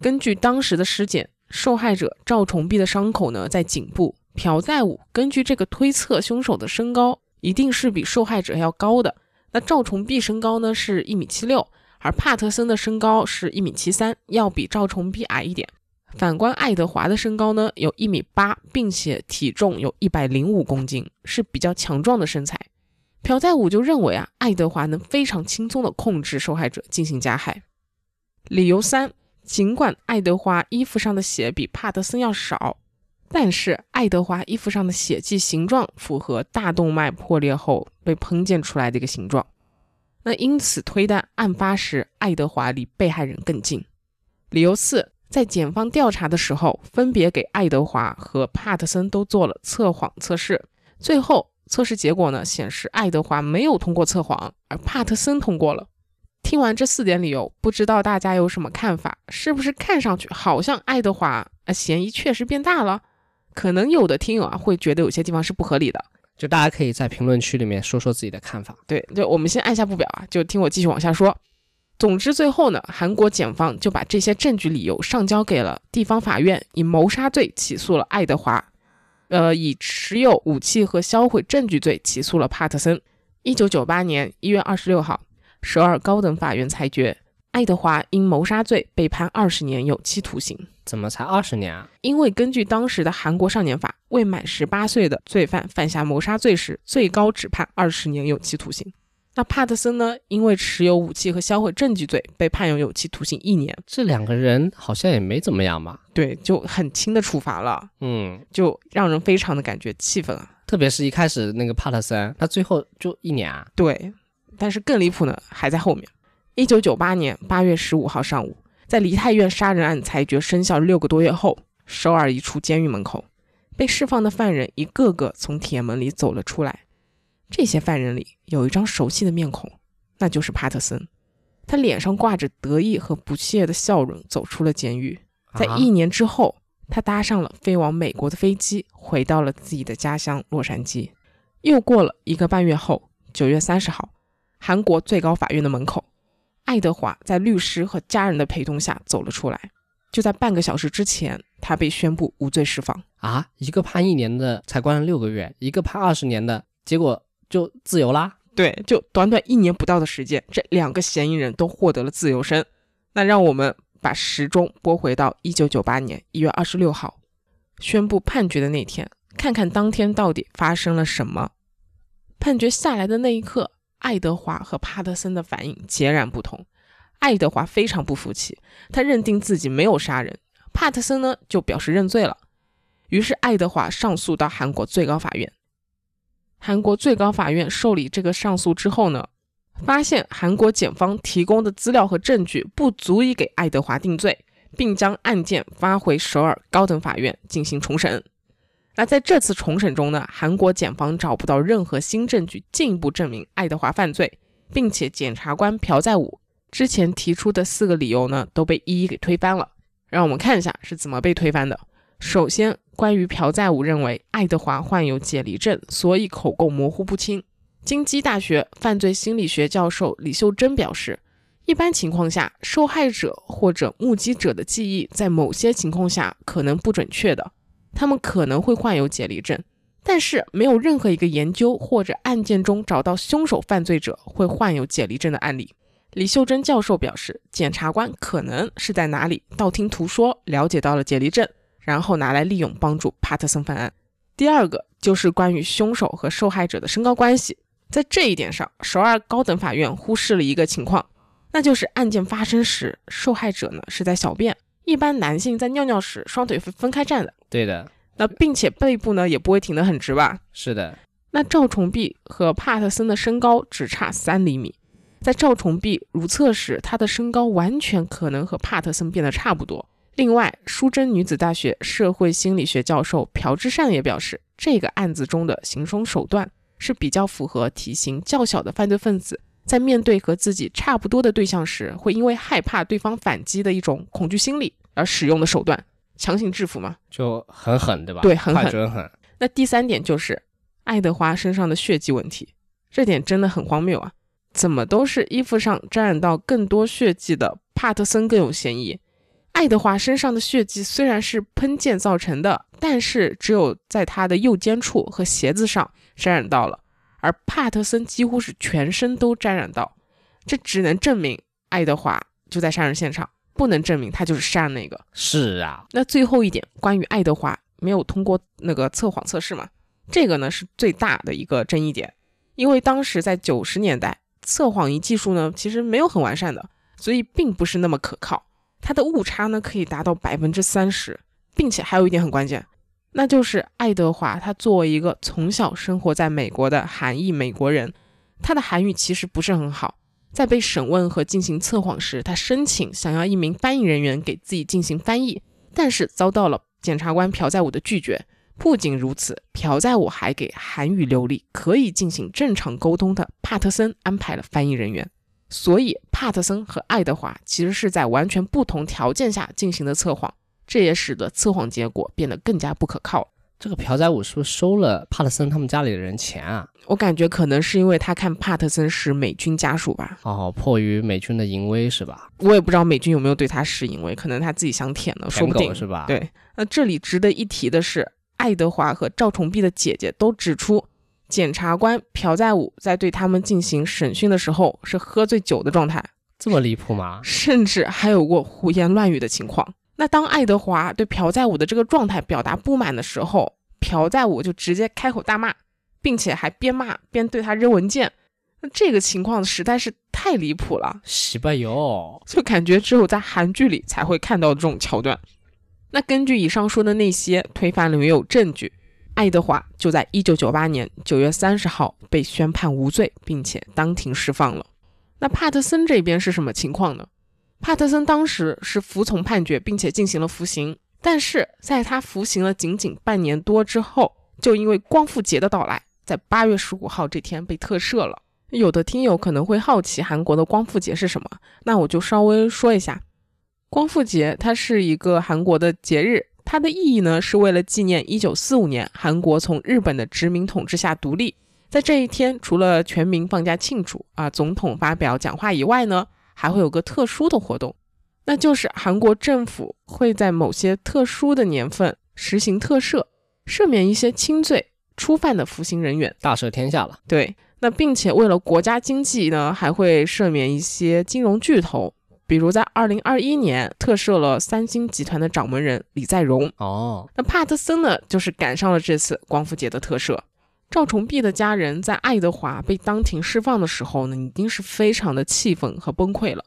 [0.00, 4.14] 根据当时的尸检，受害者赵崇碧的伤口呢在颈部。
[4.34, 9.16] 朴在武根据这个推测，凶手的身高一定是比受害者要高的。
[9.52, 11.66] 那赵崇碧身高呢是一米七六，
[11.98, 15.68] 而帕特森的身高是一米七三，要比赵崇碧矮一点。
[16.18, 22.58] 反观爱德华的身高呢，有一米八，并且体重有一百零五公斤，是比较强壮的身材。
[23.22, 27.62] 朴在武就认为啊，爱德华能非常轻松地控制受害者进行加害。
[28.48, 29.12] 理由三，
[29.44, 32.78] 尽管爱德华衣服上的血比帕特森要少，
[33.28, 39.46] 但是爱德华衣服上的血迹形状符合大动脉破裂后被喷溅出来的一个形状，
[40.24, 43.84] 那因此推断案发时爱德华离被害人更近。
[44.50, 45.12] 理由四。
[45.28, 50.64] 在检方调查的时候，分别给爱德华和帕特森都做了测谎测试，
[50.98, 55.86] 最后测试结果呢显示爱德华没有通过测谎，而帕特森通过了。
[56.42, 59.18] 听完这四点理由，不知道大家有什么看法？
[59.28, 63.02] 是不是看上去好像爱德华啊嫌疑确实变大了？
[63.52, 66.02] 可能有的听友啊会觉得有些地方是不合理的，
[66.38, 68.74] 就大家可以在评论区里面说说自己的看法。
[68.86, 71.36] 对，就我们先按下不表啊，就听我继续往下说。
[71.98, 78.64] 总之，最后呢，韩国检方就把这些证据理由上交给了地方法院，以谋杀罪起诉了爱德华，
[79.28, 83.00] 呃，以持有武器和销毁证据罪起诉了帕特森。
[83.42, 85.20] 一九九八年一月二十六号，
[85.62, 87.16] 首尔高等法院裁决，
[87.50, 90.56] 爱德华因谋杀罪被判二十年有期徒刑。
[90.84, 91.88] 怎么才二十年啊？
[92.02, 98.92] 因为根据当时的韩国少年法，未满十八岁的罪犯犯下谋杀罪时，最高只判二十年有期徒刑。
[99.38, 100.16] 那帕特森呢？
[100.26, 103.72] 因为持有武器和销毁证据罪，被判有有期徒刑一年。
[103.86, 106.00] 这两个人好像也没怎么样吧？
[106.12, 107.88] 对，就很轻的处罚了。
[108.00, 110.58] 嗯，就让人非常的感觉气愤啊！
[110.66, 113.64] 特别是一开始那个帕特森，他最后就一年啊。
[113.76, 114.12] 对，
[114.58, 116.04] 但是更离谱呢，还在后面。
[116.56, 118.56] 一九九八年八月十五号上午，
[118.88, 123.24] 在梨泰院杀人案裁决生效六个多月后，首尔一处监狱门口，
[123.76, 126.80] 被释放的犯人一个个从铁门里走了出来。
[127.50, 129.70] 这些犯人里有一张熟悉的面孔，
[130.18, 131.08] 那就是帕特森。
[131.66, 135.18] 他脸上挂着得意和不屑的笑容，走出了监狱。
[135.54, 136.56] 在一年之后，
[136.88, 141.10] 他搭上了飞往美国的飞机，回到了自己的家乡洛杉矶。
[141.62, 144.10] 又过了一个半月后，九月三十号，
[144.58, 146.04] 韩国最高法院的门口，
[146.64, 149.70] 爱德华在律师和家人的陪同下走了出来。
[150.10, 153.02] 就在半个小时之前，他被宣布无罪释放。
[153.16, 157.22] 啊，一个判一年的才关了六个月，一个判二十年的结果。
[157.48, 162.64] 就自由啦，对，就短短一年不到的时间，这两个嫌疑人都获得了自由身。
[163.14, 167.18] 那让我们把时钟拨回到一九九八年一月二十六号，
[167.80, 171.50] 宣布判决的那天，看看当天到底发生了什么。
[172.38, 176.66] 判决下来的那一刻，爱德华和帕特森的反应截然不同。
[177.18, 178.56] 爱德华非常不服气，
[178.90, 180.38] 他认定自己没有杀人。
[180.72, 182.36] 帕特森呢，就表示认罪了。
[183.08, 185.52] 于是爱德华上诉到韩国最高法院。
[186.58, 189.26] 韩国最高法院受理这个上诉之后呢，
[189.84, 194.44] 发现韩国检方提供的资料和证据不足以给爱德华定罪，
[194.76, 198.22] 并将案件发回首尔高等法院进行重审。
[198.96, 204.38] 那在这次重审中呢，韩国检方找不到任何新证据进一步证明爱德华犯罪，
[204.72, 206.40] 并且检察官朴在武
[206.72, 209.68] 之前提出的四个理由呢，都被一一给推翻了。
[210.08, 211.78] 让我们看一下是怎么被推翻的。
[212.18, 217.40] 首先，关于朴在武认为爱德华患有解离症，所以口供模糊不清。
[217.84, 221.16] 京畿大学犯罪心理学教授李秀珍表示，
[221.64, 227.52] 一般情况下，受害者或者目击者的记忆在某些情况下可能不准确的，
[227.94, 229.62] 他们可能会患有解离症，
[230.02, 235.72] 但是没有任何一个研究或者案件中找到凶手犯罪者会患有解离症的案例。
[236.14, 241.48] 李秀珍教授表示，检察官可能是在哪里道听途说了解到了解离症，
[241.88, 243.90] 然后拿来利用帮助帕特森犯案。
[244.36, 247.56] 第二个就是关于凶手和受害者的身高关系，
[247.88, 251.06] 在这一点上，首尔高等法院忽视了一个情况。
[251.50, 254.54] 那就是案件发生时，受害者呢是在小便。
[254.84, 257.32] 一般男性在尿尿时，双腿是分开站的。
[257.48, 257.90] 对的。
[258.18, 260.40] 那并且背部呢也不会挺得很直吧？
[260.52, 260.98] 是的。
[261.30, 264.74] 那赵崇碧和帕特森的身高只差三厘米，
[265.22, 269.88] 在赵崇碧如厕时，他的身高完全可能和帕特森变得差不多。
[270.18, 279.40] 另外，淑珍女子大学社会心理学教授朴智善也表示，这个案子中的行凶手段是比较符合体型较小的犯罪分子。
[279.64, 285.84] 在面对和自己差不多的对象时，会因为害怕对方反击的一种恐惧心理而使用的手段，
[286.16, 288.20] 强行制服嘛，就很狠，对吧？
[288.20, 289.08] 对，很狠，准狠。
[289.38, 290.42] 那第三点就是
[290.82, 292.48] 爱德华身上的血迹问题，
[292.90, 294.10] 这点真的很荒谬啊！
[294.52, 298.98] 怎么都是衣服上沾染到更多血迹的帕特森更有嫌疑。
[299.58, 306.78] 爱德华身上的血迹虽然是喷溅造成的，但是只有在他的右肩处和鞋子上沾染到了。
[307.18, 309.96] 而帕特森几乎是全身都沾染到，
[310.46, 311.36] 这只能证明
[311.70, 315.04] 爱德华就在杀人现场，不能证明他就是杀人那个。
[315.12, 319.68] 是啊，那最后一点，关于爱德华没有通过那个测谎测试嘛？
[320.08, 322.14] 这个呢是最大的一个争议点，
[322.54, 328.44] 因为当时在九十年代，测谎仪技术呢其实没有很完善的，所以并不是那么可靠。
[328.80, 331.18] 它的误差呢可以达到百分之三十，
[331.54, 332.64] 并且还有一点很关键。
[333.12, 337.92] 那就是爱德华，他作为一个从小生活在美国的韩裔美国人，
[338.42, 339.96] 他的韩语其实不是很好。
[340.30, 345.42] 在被审问和进行测谎时，他申请想要一名翻译人员给自己进行翻译，
[345.74, 348.26] 但是遭到了检察官朴在武的拒绝。
[348.58, 355.08] 不仅如此，朴在武还给韩语流利、可以进行正常沟通的帕特森安排了翻译人员。
[355.48, 360.32] 所以，帕特森和爱德华其实是在完全不同条件下进行的测谎。
[360.66, 363.32] 这也使得测谎结果变得更加不可靠。
[363.58, 366.68] 这个朴宰武是不是收了帕特森他们家里的人钱啊？
[366.86, 370.18] 我感觉可能是因为他看帕特森是美军家属吧。
[370.22, 372.30] 哦，迫于美军的淫威是吧？
[372.38, 376.04] 我也不知道美军有没有对他施淫威，可能他自己想舔了，说不定是吧？
[376.06, 376.30] 对。
[376.56, 380.84] 那这里值得一提的是，爱德华和赵崇碧的姐姐都指出，
[381.28, 386.02] 检察官朴在武在对他们进行审讯的时候是喝醉酒的状态。
[386.38, 387.20] 这么离谱吗？
[387.22, 389.74] 甚至还有过胡言乱语的情况。
[389.96, 395.52] 那当爱德华对朴在武的这个状态表达不满的时候，朴在武就直接开口大骂，
[396.00, 398.12] 并且还边骂边对他扔文件。
[398.60, 405.18] 那这个情况实在是太离谱了，洗吧哟，就感觉只有在韩剧里才会看到这种桥段。
[405.90, 408.72] 那根据以上说的那些推翻了没有证据，
[409.18, 414.64] 爱德华就在一九九八年九月三十号被宣判无罪，并且当庭释放了。
[415.18, 417.04] 那帕特森这边是什么情况呢？
[417.58, 428.22] 帕特森当时是服从判决，并且进行了服刑，但是在他服刑了仅仅半年多之后，就因为光复节的到来，在八月十五号这天被特赦了。
[428.50, 431.28] 有的听友可能会好奇韩国的光复节是什么，
[431.64, 433.02] 那我就稍微说一下，
[433.68, 441.34] 光复节它是一个韩国的节日，它的意义呢是为了纪念一九四五年韩国从日本的殖民统治下独立。
[441.68, 446.06] 在这一天，除了全民放假庆祝啊，总统发表讲话以外呢。
[446.40, 447.74] 还会有个特殊的活动，
[448.24, 453.04] 那就是韩国政府会在某些特殊的年份实行特赦，
[453.46, 454.64] 赦免一些轻罪
[454.96, 457.00] 初犯的服刑人员，大赦天下了。
[457.08, 461.92] 对，那并且为了国家经济呢，还会赦免一些金融巨头，
[462.28, 466.52] 比如在二零二一年特赦了三星集团的掌门人李在镕。
[466.58, 470.16] 哦，那帕特森呢，就是赶上了这次光复节的特赦。
[470.68, 476.44] 赵崇碧的家人在爱德华被当庭释放的时候呢，已经是非常的气愤和崩溃了。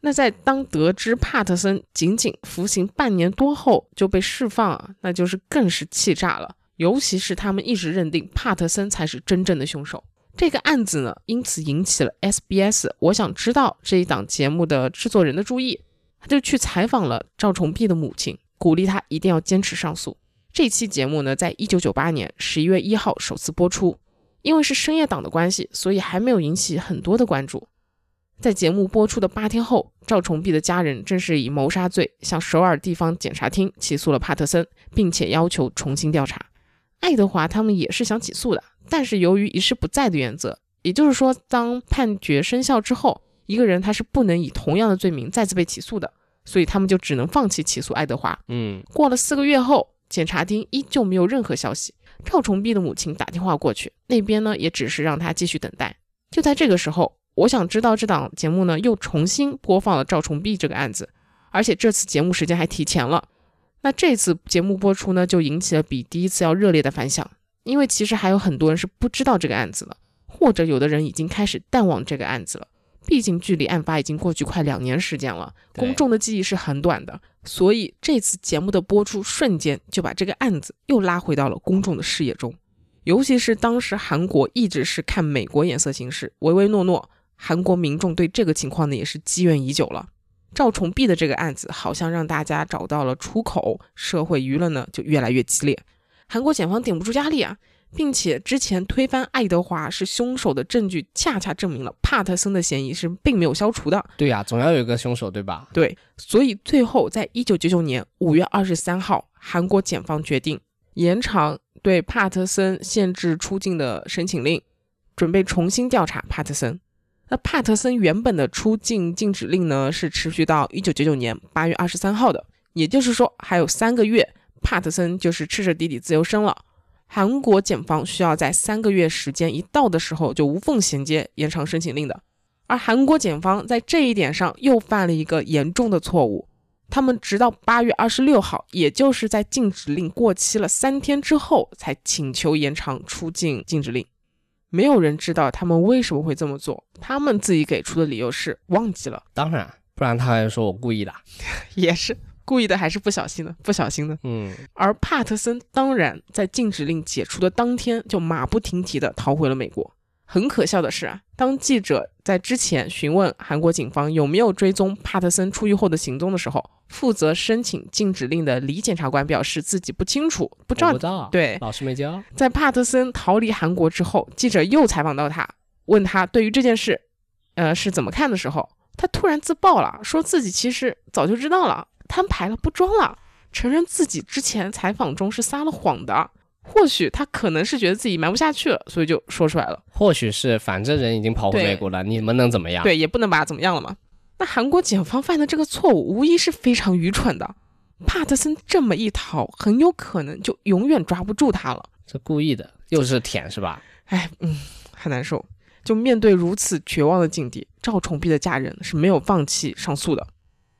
[0.00, 6.56] 那在当得知帕特森仅仅服刑半年多后就被释放啊，那就是更是气炸了。
[6.76, 10.02] 尤其是他们一直认定帕特森才是真正的凶手。
[10.38, 15.80] 这个案子呢，因此引起了 SBS 我想知道这一档节目的制作人的注意，
[16.20, 20.16] 他就去采访了赵崇碧的母亲，鼓励他一定要坚持上诉。
[20.52, 23.98] 这期节目呢，在一九九八年十一月一号首次播出，
[24.42, 27.66] 因为是深夜档的关系，所以还没有引起很多的关注。
[28.38, 36.40] 在节目播出的八天后，赵崇碧的家人正式以谋杀罪向首尔地方检察厅起诉了帕特森，并且要求重新调查。
[37.00, 46.12] 爱德华他们也是想起诉的，但是由于一事不在的原则，也就是说，当判决生效之后，一个人他是不能以同样的罪名再次被起诉的，
[46.44, 48.38] 所以他们就只能放弃起诉爱德华。
[48.48, 51.94] 嗯，过了四个月后，检察厅依旧没有任何消息。
[52.24, 55.96] 赵崇碧的母亲打电话过去，那边呢也只是让他继续等待。
[56.32, 61.08] 就在这个时候，我想知道这档节目呢又重新播放了赵崇碧这个案子，
[61.50, 63.22] 而且这次节目时间还提前了。
[63.82, 67.30] 那这次节目播出呢，就引起了比第一次要热烈的反响，
[67.64, 72.66] 因为其实还有很多人是不知道这个案子的，或者有的人已经开始淡忘这个案子了。
[73.06, 82.52] 毕竟距离案发已经过去快两年时间了，公众的记忆是很短的，所以这次节目的播出瞬间就把这个案子又拉回到了公众的视野中。
[83.04, 90.10] 尤其是当时韩国一直是看美国眼色行事，唯唯诺诺，韩国民众对这个情况呢也是积怨已久了。
[90.54, 95.78] 赵崇碧的这个案子好像让大家找到了出口，社会舆论呢就越来越激烈。
[96.26, 97.56] 韩国检方顶不住压力啊，
[97.94, 104.04] 并且之前推翻爱德华是凶手的证据，恰恰证明了帕特森的嫌疑是并没有消除的。
[104.16, 105.68] 对呀、总要有一个凶手，对吧？
[105.72, 110.60] 对，所以最后在一九九九年五月二十三号，韩国检方决定
[110.94, 114.60] 延长对帕特森限制出境的申请令，
[115.16, 116.78] 准备重新调查帕特森。
[117.30, 124.26] 那帕特森原本的出境禁止令呢，是持续到一九九九年八月二十三号的，也就是说还有三个月，
[124.62, 126.56] 帕特森就是彻彻底底自由身了。
[127.06, 132.22] 韩国检方需要在三个月时间一到的时候就无缝衔接延长申请令的，
[132.66, 136.48] 而韩国检方在这一点上又犯了一个严重的错误，
[136.90, 144.06] 他们直到八月二十六号，也就是在禁止令过期了三天之后，才请求延长出境禁止令。
[144.70, 151.12] 没有人知道他们为什么会这么做，他们自己给出的理由是忘记了，当然，不然他还说我故意的。
[151.74, 153.54] 也是故意的，还是不小心的？
[153.62, 154.18] 不小心的。
[154.22, 159.94] 嗯，而帕特森当然在禁止令解除的当天就马不停蹄地逃回了美国。
[160.30, 172.22] 很可笑的是啊，当记者在之前询问韩国警方有没有追踪帕特森出狱后的行踪的时候，负责申请禁止令的李检察官表示自己不清楚，不知道不知道，对老师没教。
[172.36, 175.48] 在帕特森逃离韩国之后，记者又采访到他，
[175.86, 177.00] 问他对于这件事，
[177.54, 183.16] 呃是怎么看的时候，他突然自爆了，说自己其实早就知道了，摊牌了，不装了，
[183.50, 186.30] 承认自己之前采访中是撒了谎的。
[186.68, 189.82] 或许他可能是觉得自己瞒不下去了，所以就说出来了。
[189.90, 192.84] 或许是，反正人已经跑回美国了，你们能怎么样？
[192.84, 193.96] 对，也不能把他怎么样了嘛。
[194.38, 197.56] 那韩国检方犯的这个错误，无疑是非常愚蠢的。
[198.06, 201.84] 帕特森这么一逃，很有可能就永远抓不住他了。
[202.06, 203.82] 这故意的，又是舔是吧？
[204.06, 204.56] 哎，嗯，
[204.92, 205.44] 很难受。
[205.84, 210.26] 就面对如此绝望的境地，赵崇碧的家人是没有放弃上诉的。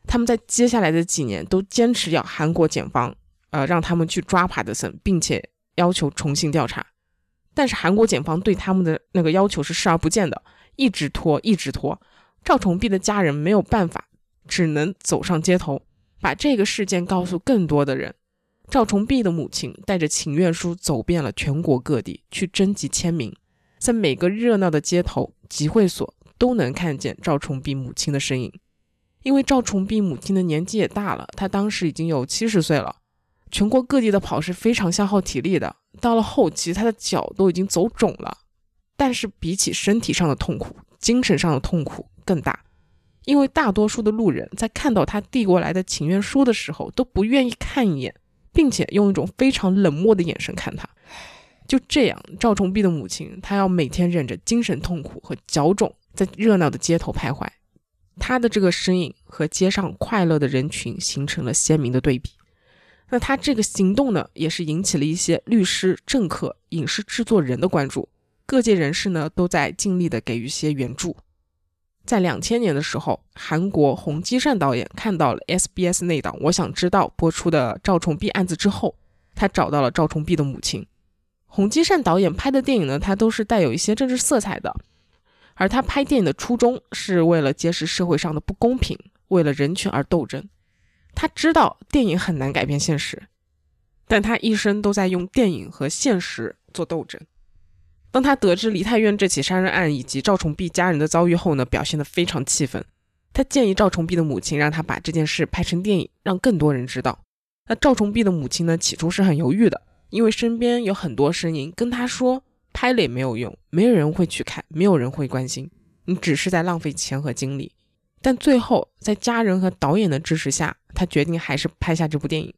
[0.07, 3.15] 他们在接下来的几年都坚持要韩国检方，
[3.51, 5.43] 呃，让他们去抓帕特森，并且
[5.79, 6.85] 要求重新调查。
[7.55, 10.43] 但是韩国检方对他们的那个要求是视而不见的，
[10.77, 12.01] 一直拖，一直拖。
[12.45, 14.09] 赵崇碧的家人没有办法，
[14.47, 15.83] 只能走上街头，
[16.21, 18.15] 把这个事件告诉更多的人。
[18.71, 23.35] 赵崇碧的母亲带着请愿书走遍了全国各地，去征集签名，
[23.79, 28.53] 在每个热闹的街头、集会所都能看见赵崇碧母亲的身影。
[29.23, 32.97] 因为赵崇碧母亲的年纪也大了，她当时已经有七十岁了，
[33.51, 35.75] 全国各地的跑是非常消耗体力的。
[36.01, 38.39] 到了后期，他的脚都已经走肿了。
[38.97, 42.65] 但是比起身体上的痛苦，精神上的痛苦更大，
[43.27, 48.15] 因为大多数的路人在看到他递过来的请愿书的时候，都不愿意看一眼，
[48.53, 50.89] 并且用一种非常冷漠的眼神看他。
[51.69, 57.47] 就这样，赵崇碧的母亲，她要每天忍着精神痛苦和脚肿，在热闹的街头徘徊。
[58.19, 62.31] 她的这个身影和街上快乐的人群形成了鲜明的对比。
[63.11, 68.09] 那他这个行动呢，也是引起了一些律师、政客、影视制作人的关注。
[68.45, 71.17] 各界人士呢都在尽力的给予一些援助。
[72.05, 78.95] 在两千年的时候，韩国洪基善导演看到了 SBS 那档《我想知道》播出的赵崇碧案子之后，
[79.35, 80.87] 他找到了赵崇碧的母亲。
[81.45, 84.75] 洪基善导演拍的电影呢，他都是带有一些政治色彩的，
[85.55, 88.99] 而他拍电影的初衷是为了揭示社会上的不公平，
[89.29, 90.49] 为了人权而斗争。
[91.21, 93.21] 他知道电影很难改变现实，
[94.07, 97.21] 但他一生都在用电影和现实做斗争。
[98.13, 102.85] 当他得知梨泰院这起杀人案以及赵崇碧家人的遭遇后呢，表现得非常气愤。
[103.33, 107.19] 他建议赵崇碧的母亲让他把这件事拍成电影，让更多人知道。
[107.67, 115.69] 那赵崇碧的母亲呢，起初是很犹豫的，因为身边有很多声音跟他说，拍了也没有用，没有人会去看，没有人会关心，
[116.05, 117.73] 你只是在浪费钱和精力。
[118.21, 122.53] 但最后，在家人和导演的支持下，他决定还是拍下这部电影。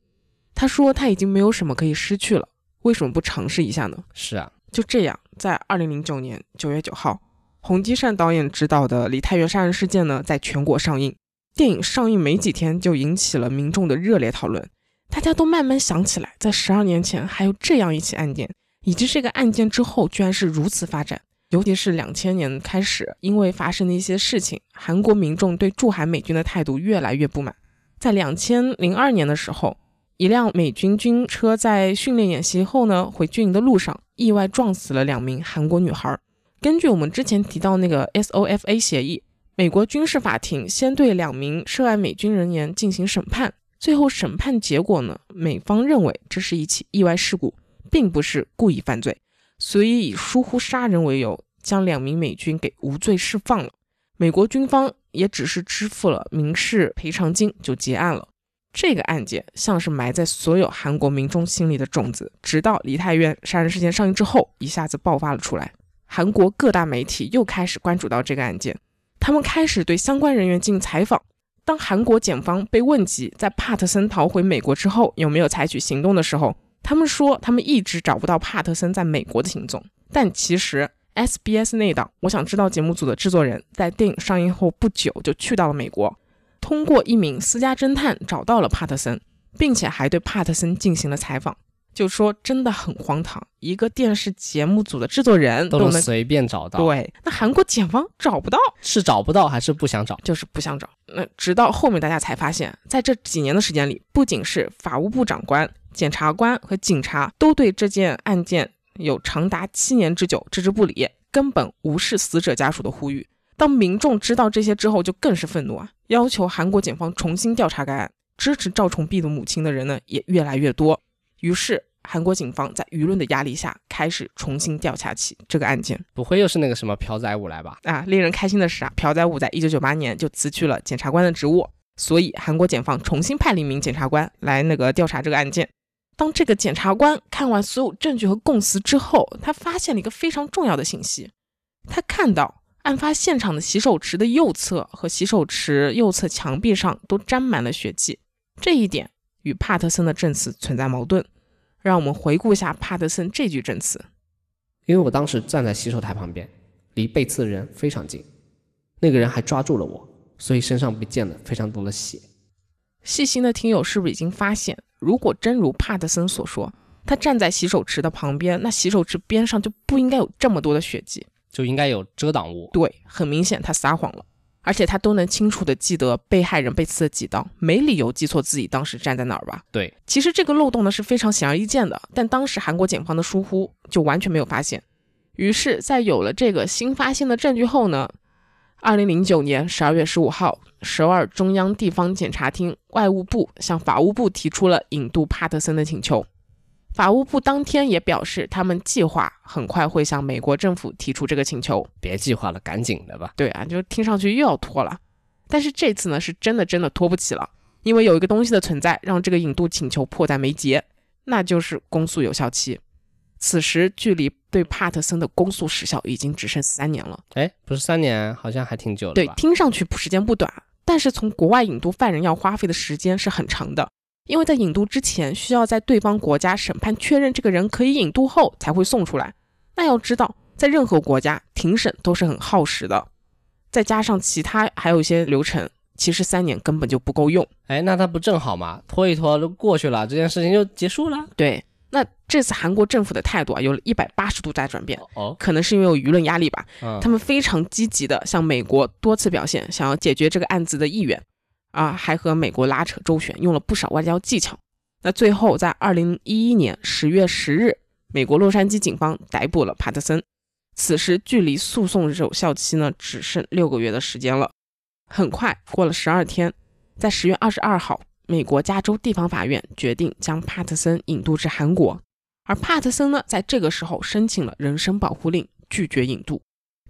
[0.55, 2.49] 他说他已经没有什么可以失去了，
[2.83, 4.03] 为什么不尝试一下呢？
[4.15, 7.21] 是啊，就这样，在二零零九年九月九号，
[7.61, 11.15] 洪基善导演执导的《李泰院杀人事件》呢，在全国上映。
[11.55, 14.69] 电影上映没几天，就引起了民众的热烈讨论。
[15.11, 18.49] 大家都慢慢想起来，在十二年前还有这样一起案件，
[18.85, 21.21] 以及这个案件之后居然是如此发展。
[21.51, 27.55] 尤其是两千年开始，因为发生的一些事情，韩国民众对驻韩美军的态度越来越不满。
[27.99, 29.77] 在两千零二年的时候，
[30.17, 36.17] 一辆美军军车在训练演习后呢，回军营的路上意外撞死了两名韩国女孩。
[36.61, 39.23] 根据我们之前提到那个 SOFA 协议，
[39.57, 47.53] 美国军事法庭先对两名涉案美军人员进行审判，最后审判结果呢，美方认为这是一起意外事故，
[47.91, 49.19] 并不是故意犯罪，
[49.61, 53.71] 所以以疏忽杀人为由，将两名美军给无罪释放了。
[54.17, 58.27] 美国军方也只是支付了民事赔偿金就结案了。
[58.73, 65.73] 这个案件像是埋在所有韩国民众心里的种子，直到梨泰院杀人事件上映之后，一下子爆发了出来。
[66.07, 68.79] 韩国各大媒体又开始关注到这个案件，
[69.19, 71.21] 他们开始对相关人员进行采访。
[71.65, 79.85] 当韩国检方被问及在帕特森逃回美国之后有没有采取行动的时候，他们说他们一直找不到帕特森在美国的行踪。
[80.13, 86.19] 但其实 SBS 内档《我想知道》节目组的制作人在电影上映后不久就去到了美国，
[86.61, 89.21] 通过一名私家侦探找到了帕特森，
[89.59, 91.57] 并且还对帕特森进行了采访。
[91.93, 96.79] 就说真的很荒唐，一个电视节目组的制作人都能随便找到。
[96.79, 100.17] 对，那韩国检方找不到，是找不到还是不想找？
[100.23, 100.89] 就是不想找。
[101.15, 113.27] 那直到后面大家才发现，在这几年的时间里，不仅是法务部长官、检察官和警察都对这件案件有长达七年之久置之不理，根本无视死者家属的呼吁。
[113.57, 118.11] 当民众知道这些之后，就更是愤怒啊，要求韩国检方重新调查该案。
[118.39, 120.99] 支持赵崇碧的母亲的人呢，也越来越多。
[121.41, 126.03] 于是，韩国警方在舆论的压力下，开始重新调查起这个案件。
[126.15, 127.79] 不会又是那个什么朴载武来吧？
[127.83, 135.69] 啊，令人开心的是啊，朴载武在一九九八年就辞去了检察官的职务，所以韩国检方重新派了一名检察官来那个调查这个案件。
[136.17, 141.31] 当这个检察官看完所有证据和供词之后，他发现了一个非常重要的信息：
[141.89, 148.19] 他看到案发现场的洗手池的右侧和洗手池右侧墙壁上都沾满了血迹。
[148.61, 149.11] 这一点。
[149.43, 151.25] 与帕特森的证词存在矛盾，
[151.81, 154.05] 让我们回顾一下帕特森这句证词。
[154.87, 156.49] 因为我当时站在洗手台旁边，
[156.95, 158.25] 离被刺的人非常近，
[158.99, 160.09] 那个人还抓住了我，
[160.39, 162.19] 所以身上被溅了非常多的血。
[163.03, 166.73] 细心的听友是不是已经发现，如果真如帕特森所说，
[167.07, 172.69] 他站在洗手池的旁边，那洗手池边上就不应该有这么多的血迹，就应该有遮挡物。
[172.73, 174.25] 对，很明显他撒谎了。
[174.71, 179.65] 而且他都能清楚的记得被害人被刺了几刀，没理由记错自己当时站在哪儿吧？
[179.73, 184.81] 对，其实这个漏洞呢是非常显而易见的，但当时韩国检方的疏忽就完全没有发现。
[185.35, 188.09] 于是，在有了这个新发现的证据后呢，
[188.81, 196.25] 二零零九年十二月十五号，首尔中央地方检察厅外务部向法务部提出了引渡帕特森的请求。
[196.93, 201.87] 法务部当天也表示，他们计划很快会向美国政府提出这个请求。
[202.01, 203.33] 别计划了，赶紧的吧。
[203.37, 204.99] 对啊，就听上去又要拖了。
[205.49, 207.49] 但是这次呢，是真的真的拖不起了，
[207.85, 210.85] 因为有一个东西的存在，让这个引渡请求迫在眉睫，
[211.25, 212.79] 那就是公诉有效期。
[213.39, 217.19] 此时距离对帕特森的公诉时效已经只剩三年了。
[217.35, 219.15] 哎，不是三年，好像还挺久的。
[219.15, 220.53] 对，听上去时间不短，
[220.85, 223.89] 但是从国外引渡犯人要花费的时间是很长的。
[224.27, 229.35] 因为在引渡之前，需要在对方国家审判确认这个人可以引渡后才会送出来。
[229.77, 233.09] 那要知道，在任何国家庭审都是很耗时的，
[233.71, 237.47] 再加上其他还有一些流程，其实三年根本就不够用。
[237.67, 238.83] 哎，那他不正好吗？
[238.87, 241.27] 拖一拖都过去了，这件事情就结束了。
[241.35, 245.01] 对，那这次韩国政府的态度啊，有了一百八十度大转变。
[245.15, 246.65] 哦，可能是因为有舆论压力吧。
[247.01, 251.21] 他们非常积极的向美国多次表现想要解决这个案子的意愿。
[251.71, 254.59] 啊，还和美国拉扯周旋，用了不少外交技巧。
[255.03, 257.79] 那最后，在二零一一年十月十日，
[258.13, 260.23] 美国洛杉矶警方逮捕了帕特森。
[260.75, 264.51] 此时距离诉讼有效期呢，只剩六个月的时间了。
[265.07, 266.53] 很快过了十二天，
[266.97, 272.01] 在十月二十二号，美国加州地方法院决定将帕特森引渡至韩国。
[272.45, 276.41] 而帕特森呢，在这个时候申请了人身保护令，拒绝引渡。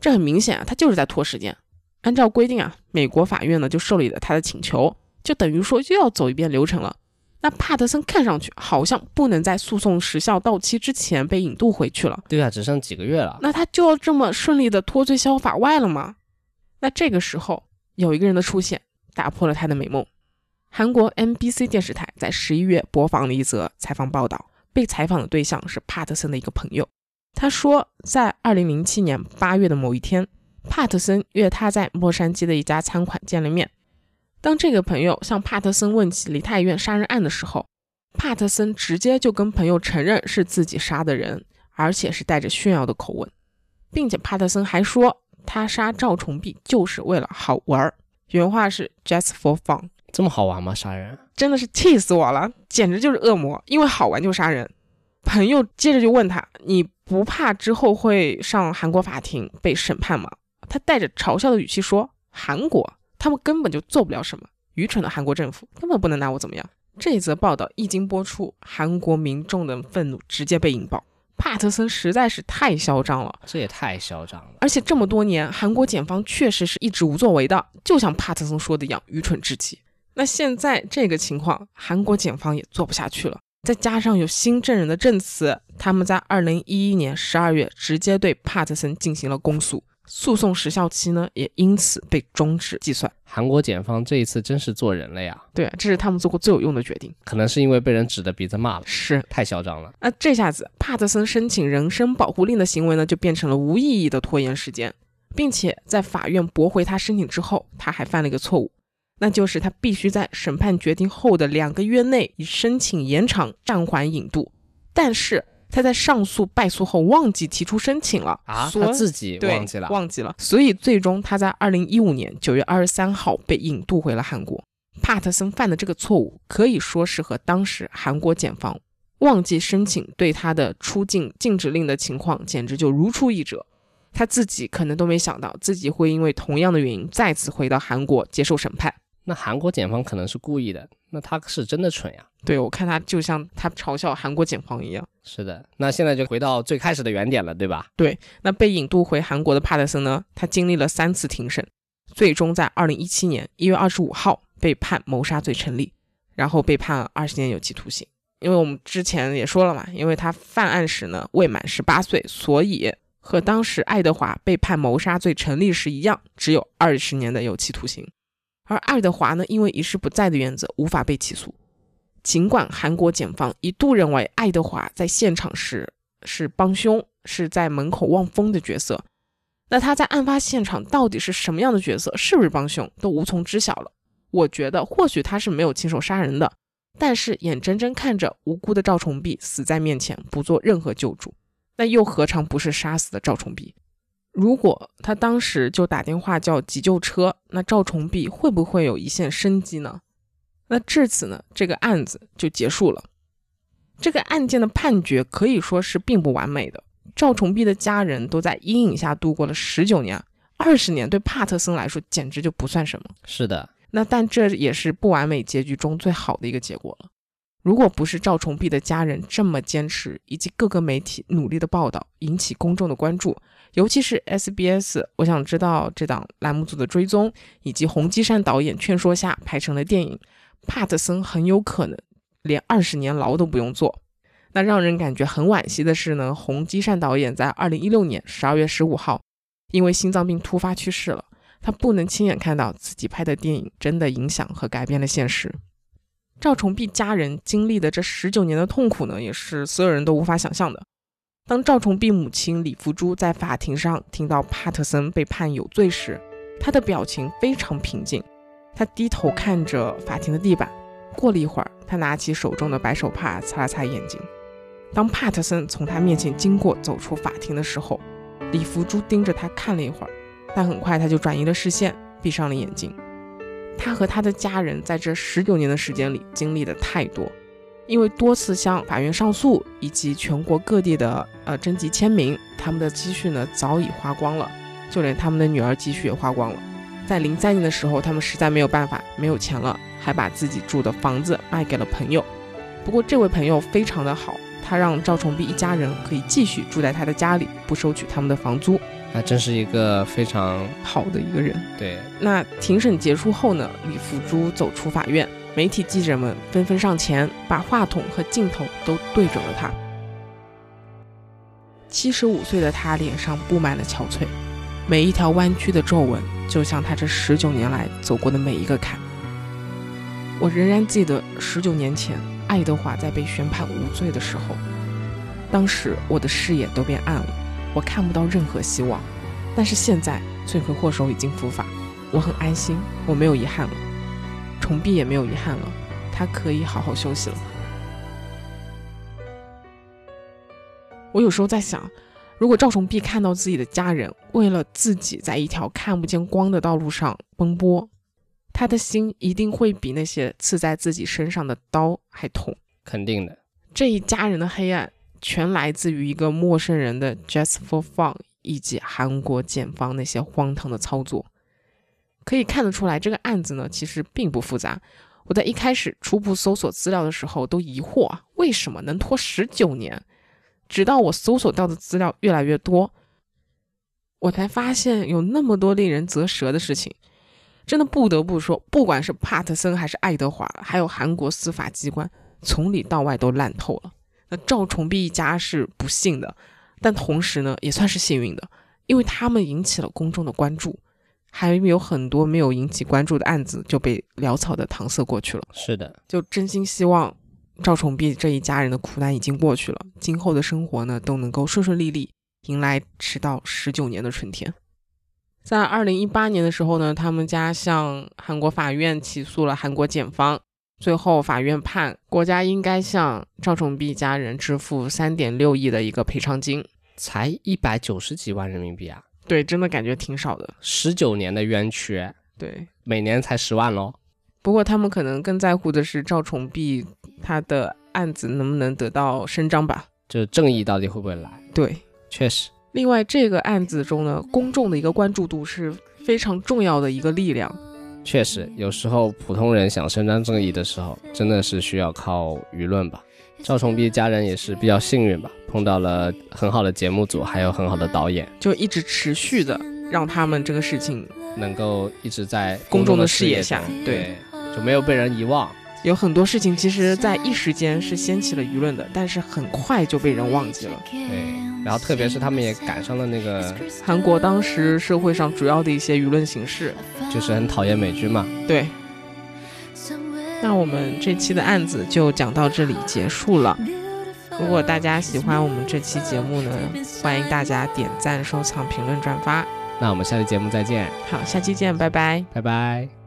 [0.01, 1.57] 这很明显啊，他就是在拖时间。
[2.03, 6.97] 按照规定啊，美国法院呢就受理了他的请求，就等于说又要走一遍流程了。
[7.43, 12.23] 那帕特森看上去好像不能在诉讼时效到期之前被引渡回去了。
[12.29, 13.39] 对啊，只剩几个月了。
[13.41, 16.17] 那他就要这么顺利的脱罪逍遥法外了吗？
[16.81, 17.63] 那这个时候
[17.95, 18.83] 有一个人的出现，
[19.15, 20.05] 打破了他的美梦。
[20.69, 26.89] 韩国 MBC 电视台在十一月播放了一则采访报道，被采访的对象是帕特森的一个朋友。
[27.33, 30.27] 他说，在二零零七年八月的某一天。
[30.69, 33.71] 帕特森约他在洛杉矶的一家餐馆见了面。
[34.41, 37.67] 当这个朋友向帕特森问起梨泰院杀人案的时候，
[38.15, 43.31] 帕特森直接就跟朋友承认是自己杀的人，而且是带着炫耀的口吻，
[43.93, 47.95] 并且帕特森还说他杀赵崇碧就是为了好玩儿，
[48.31, 49.89] 原话是 just for fun。
[50.13, 50.75] 这么好玩吗？
[50.75, 51.19] 杀人？
[51.37, 54.69] 真的是气死我了，简直就是恶魔，因为好玩就杀人。
[55.23, 60.31] 朋友接着就问他：“你不怕之后会上韩国法庭被审判吗？”
[60.71, 66.65] 他带着嘲笑的语气说：“韩国，他们根本就做不了什么，愚蠢的韩国政府根本不能拿我怎么样。”
[66.99, 71.05] 这则报道一经播出，韩国民众的愤怒直接被引爆。
[71.37, 74.51] 帕特森实在是太嚣张了，这也太嚣张了。
[74.61, 79.79] 而且这么多年，韩国检方确实是一直无作为的，就像帕特森说的一样，愚蠢至极。
[80.15, 83.41] 那现在这个情况，韩国检方也做不下去了。
[83.63, 89.83] 再加上有新证人的证词，他们在二零一一年十二月直接对帕特森进行了公诉，
[90.13, 93.11] 诉讼时效期呢也因此被终止计算。
[93.25, 95.41] 韩国检方这一次真是做人了呀！
[95.55, 97.15] 对，这是他们做过最有用的决定。
[97.25, 99.95] 可能是因为被人指着鼻子骂了，是太嚣张了。
[100.01, 104.93] 那这下子，帕特森申请人身保护令的行为呢，就变成了无意义的拖延时间，
[105.37, 108.73] 并且在法院驳回他申请之后，他还犯了一个错误。
[109.21, 114.51] 那就是他必须在审判决定后的两个月内以申请延长暂缓引渡，
[114.93, 124.63] 但是他在上诉败诉后忘记提出申请了啊，他自己忘记了，忘记了，所以最终他在二零一五年九月二十三号被引渡回了韩国。
[125.01, 128.79] 帕特森犯的这个错误可以说是和当时韩国检方
[129.21, 133.65] 忘记申请对他的出境禁止令的情况简直就如出一辙，
[134.13, 138.93] 他自己可能都没想到自己会因为同样的原因再次回到韩国接受审判。
[139.25, 142.27] 那韩国检方可能是故意的，那他是真的蠢呀。
[142.45, 145.07] 对我看他就像他嘲笑韩国警方一样。
[145.23, 147.87] 是的，那现在就回到最开始的原点了，对吧？
[147.97, 150.25] 对，那被引渡回韩国的帕特森呢？
[150.35, 151.67] 他经历了三次庭审，
[152.15, 155.93] 最终在二零一七年一月二十五号被判谋杀罪成立，
[156.35, 158.07] 然后被判二十年有期徒刑。
[158.41, 168.11] 因为我们之前也说了嘛，因为他犯案时呢未满十八岁，所以和当时爱德华被判谋杀罪成立时一样，只有二十年的有期徒刑。
[168.71, 171.53] 而爱德华呢，因为一事不在的原则无法被起诉。
[172.23, 175.93] 尽管韩国检方一度认为爱德华在现场时
[176.23, 179.03] 是帮凶，是在门口望风的角色，
[179.71, 183.91] 那他在案发现场到底是什么样的角色，是不是帮凶，都无从知晓了。
[184.31, 186.53] 我觉得或许他是没有亲手杀人的，
[186.97, 191.35] 但是眼睁睁看着无辜的赵崇碧死在面前，不做任何救助，
[191.77, 193.75] 那又何尝不是杀死的赵崇碧？
[194.33, 200.01] 如果他当时就打电话叫急救车，那赵崇碧会不会有一线生机呢？
[200.69, 203.03] 那至此呢，这个案子就结束了。
[204.01, 206.83] 这个案件的判决可以说是并不完美的。
[207.17, 210.23] 赵崇碧的家人都在阴影下度过了十九年、
[210.57, 213.07] 二十年，对帕特森来说简直就不算什么。
[213.25, 217.11] 是的，那但这也是不完美结局中最好的一个结果了。
[217.63, 223.37] 如果不是赵崇碧的家人这么坚持，以及各个媒体努力的报道，引起公众的关注。
[223.75, 227.33] 尤其是 SBS，我想知道这档栏目组的追踪，
[227.63, 230.19] 以及洪基善导演劝说下拍成了电影，
[230.67, 231.97] 帕特森很有可能
[232.43, 234.01] 连二十年牢都不用坐。
[234.53, 239.21] 那让人感觉很惋惜的是呢，洪基善导演在二零一六年十二月十五号，
[239.71, 241.25] 因为心脏病突发去世了。
[241.63, 245.55] 他不能亲眼看到自己拍的电影真的影响和改变了现实。
[246.41, 250.83] 赵崇碧家人经历的这十九年的痛苦呢，也是所有人都无法想象的。
[251.47, 256.19] 当赵崇碧母亲李福珠在法庭上听到帕特森被判有罪时，
[256.59, 258.25] 她的表情非常平静。
[258.75, 260.71] 她低头看着法庭的地板，
[261.15, 264.19] 过了一会儿，她拿起手中的白手帕擦了擦眼睛。
[264.95, 268.01] 当帕特森从她面前经过，走出法庭的时候，
[268.51, 270.11] 李福珠盯着他看了一会儿，
[270.57, 272.95] 但很快他就转移了视线，闭上了眼睛。
[273.83, 277.27] 他和他的家人在这十九年的时间里经历的太多。
[277.87, 284.49] 因为多次向法院上诉，以及全国各地的呃征集签名，他们的积蓄呢早已花光了，
[284.91, 286.63] 就连他们的女儿积蓄也花光了。
[287.07, 292.25] 在零三年的时候，他们实在没有办法，没有钱了，还把自己住的房子卖给了朋友。
[292.85, 298.79] 不过这位朋友非常的好，他让赵崇碧一家人可以继续住在他的家里，不收取他们的房租。
[299.13, 301.61] 那真是一个非常好的一个人。
[301.79, 305.29] 对，那庭审结束后呢，李福珠走出法院。
[305.57, 309.69] 媒体记者们纷纷上前，把话筒和镜头都对准了他。
[311.89, 314.29] 七十五岁的他脸上布满了憔悴，
[314.87, 318.97] 每一条弯曲的皱纹，就像他这十九年来走过的每一个坎。
[320.39, 324.55] 我仍然记得十九年前，爱德华在被宣判无罪的时候，
[325.51, 327.27] 当时我的视野都变暗了，
[327.75, 329.01] 我看不到任何希望。
[329.57, 331.67] 但是现在罪魁祸首已经伏法，
[332.13, 333.75] 我很安心，我没有遗憾了，
[334.61, 335.73] 重碧也没有遗憾了，
[336.13, 337.37] 他可以好好休息了。
[341.13, 341.91] 我有时候在想，
[342.39, 347.89] 如果赵崇碧看到自己的家人为了自己在一条看不见光的道路上奔波，
[348.53, 352.57] 他的心一定会比那些刺在自己身上的刀还痛。
[352.85, 353.37] 肯定的，
[353.75, 361.27] 这一家人的黑暗全来自于一个陌生人的 just for fun，以及韩国检方那些荒唐的操作。
[362.25, 364.81] 可以看得出来，这个案子呢其实并不复杂。
[365.25, 370.03] 我在一开始初步搜索资料的时候都疑惑啊，为什么能拖十九年？
[370.69, 372.93] 直到我搜索到的资料越来越多，
[374.21, 376.95] 我才发现有那么多令人啧舌的事情。
[377.67, 382.11] 真的不得不说，不管是帕特森还是爱德华，还有韩国司法机关，
[382.43, 383.93] 从里到外都烂透了。
[384.31, 386.35] 那赵崇碧一家是不幸的，
[386.81, 388.49] 但同时呢，也算是幸运的，
[388.87, 390.79] 因为他们引起了公众的关注，
[391.31, 395.43] 还有很多没有引起关注的案子就被潦草的搪塞过去了。
[395.53, 397.15] 是的，就真心希望
[397.63, 402.11] 赵崇碧这一家人的苦难已经过去了，今后的生活呢都能够顺顺利利，
[402.47, 404.55] 迎来迟到十九年的春天。
[405.43, 410.41] 在二零一八年的时候呢，他们家向韩国法院起诉了韩国检方，
[410.81, 416.65] 最后法院判国家应该向赵崇碧家人支付三点六亿的一个赔偿金。
[416.97, 420.53] 才一百九十几万人民币啊，对，真的感觉挺少的。
[420.61, 422.07] 十九年的冤屈，
[422.37, 423.95] 对，每年才十万喽。
[424.43, 426.85] 不过他们可能更在乎的是赵崇碧
[427.23, 429.87] 他的案子能不能得到伸张吧。
[430.11, 431.31] 就是正义到底会不会来？
[431.55, 431.75] 对，
[432.11, 435.75] 确实，另外这个案子中呢，公众的一个关注度是
[436.05, 437.51] 非常重要的一个力量。
[438.03, 443.03] 确实，有时候普通人想伸张正义的时候，真的是需要靠舆论吧。
[443.43, 449.59] 赵崇碧家人也是比较幸运吧，碰到了很好的节目组，还有很好的导演，就一直持续的
[449.91, 454.15] 让他们这个事情能够一直在公众的的视野下对，
[454.55, 455.51] 就没有被人遗忘。
[455.83, 460.73] 有很多事情，其实在一时间是掀起了舆论的，但是很快就被人忘记了。
[460.91, 461.01] 对，
[461.65, 463.55] 然后特别是他们也赶上了那个，
[463.85, 466.75] 韩国当时社会上主要的一些舆论形式，
[467.13, 468.27] 就是很讨厌美军嘛。
[468.47, 468.67] 对。
[470.43, 473.59] 那我们这期的案子就讲到这里结束了。
[474.41, 476.51] 如果大家喜欢我们这期节目呢，
[477.03, 479.47] 欢迎大家点赞、收藏、评论、转发。
[479.79, 482.25] 那我们下期节目再见，好，下期见，拜拜。
[482.33, 483.00] 拜拜。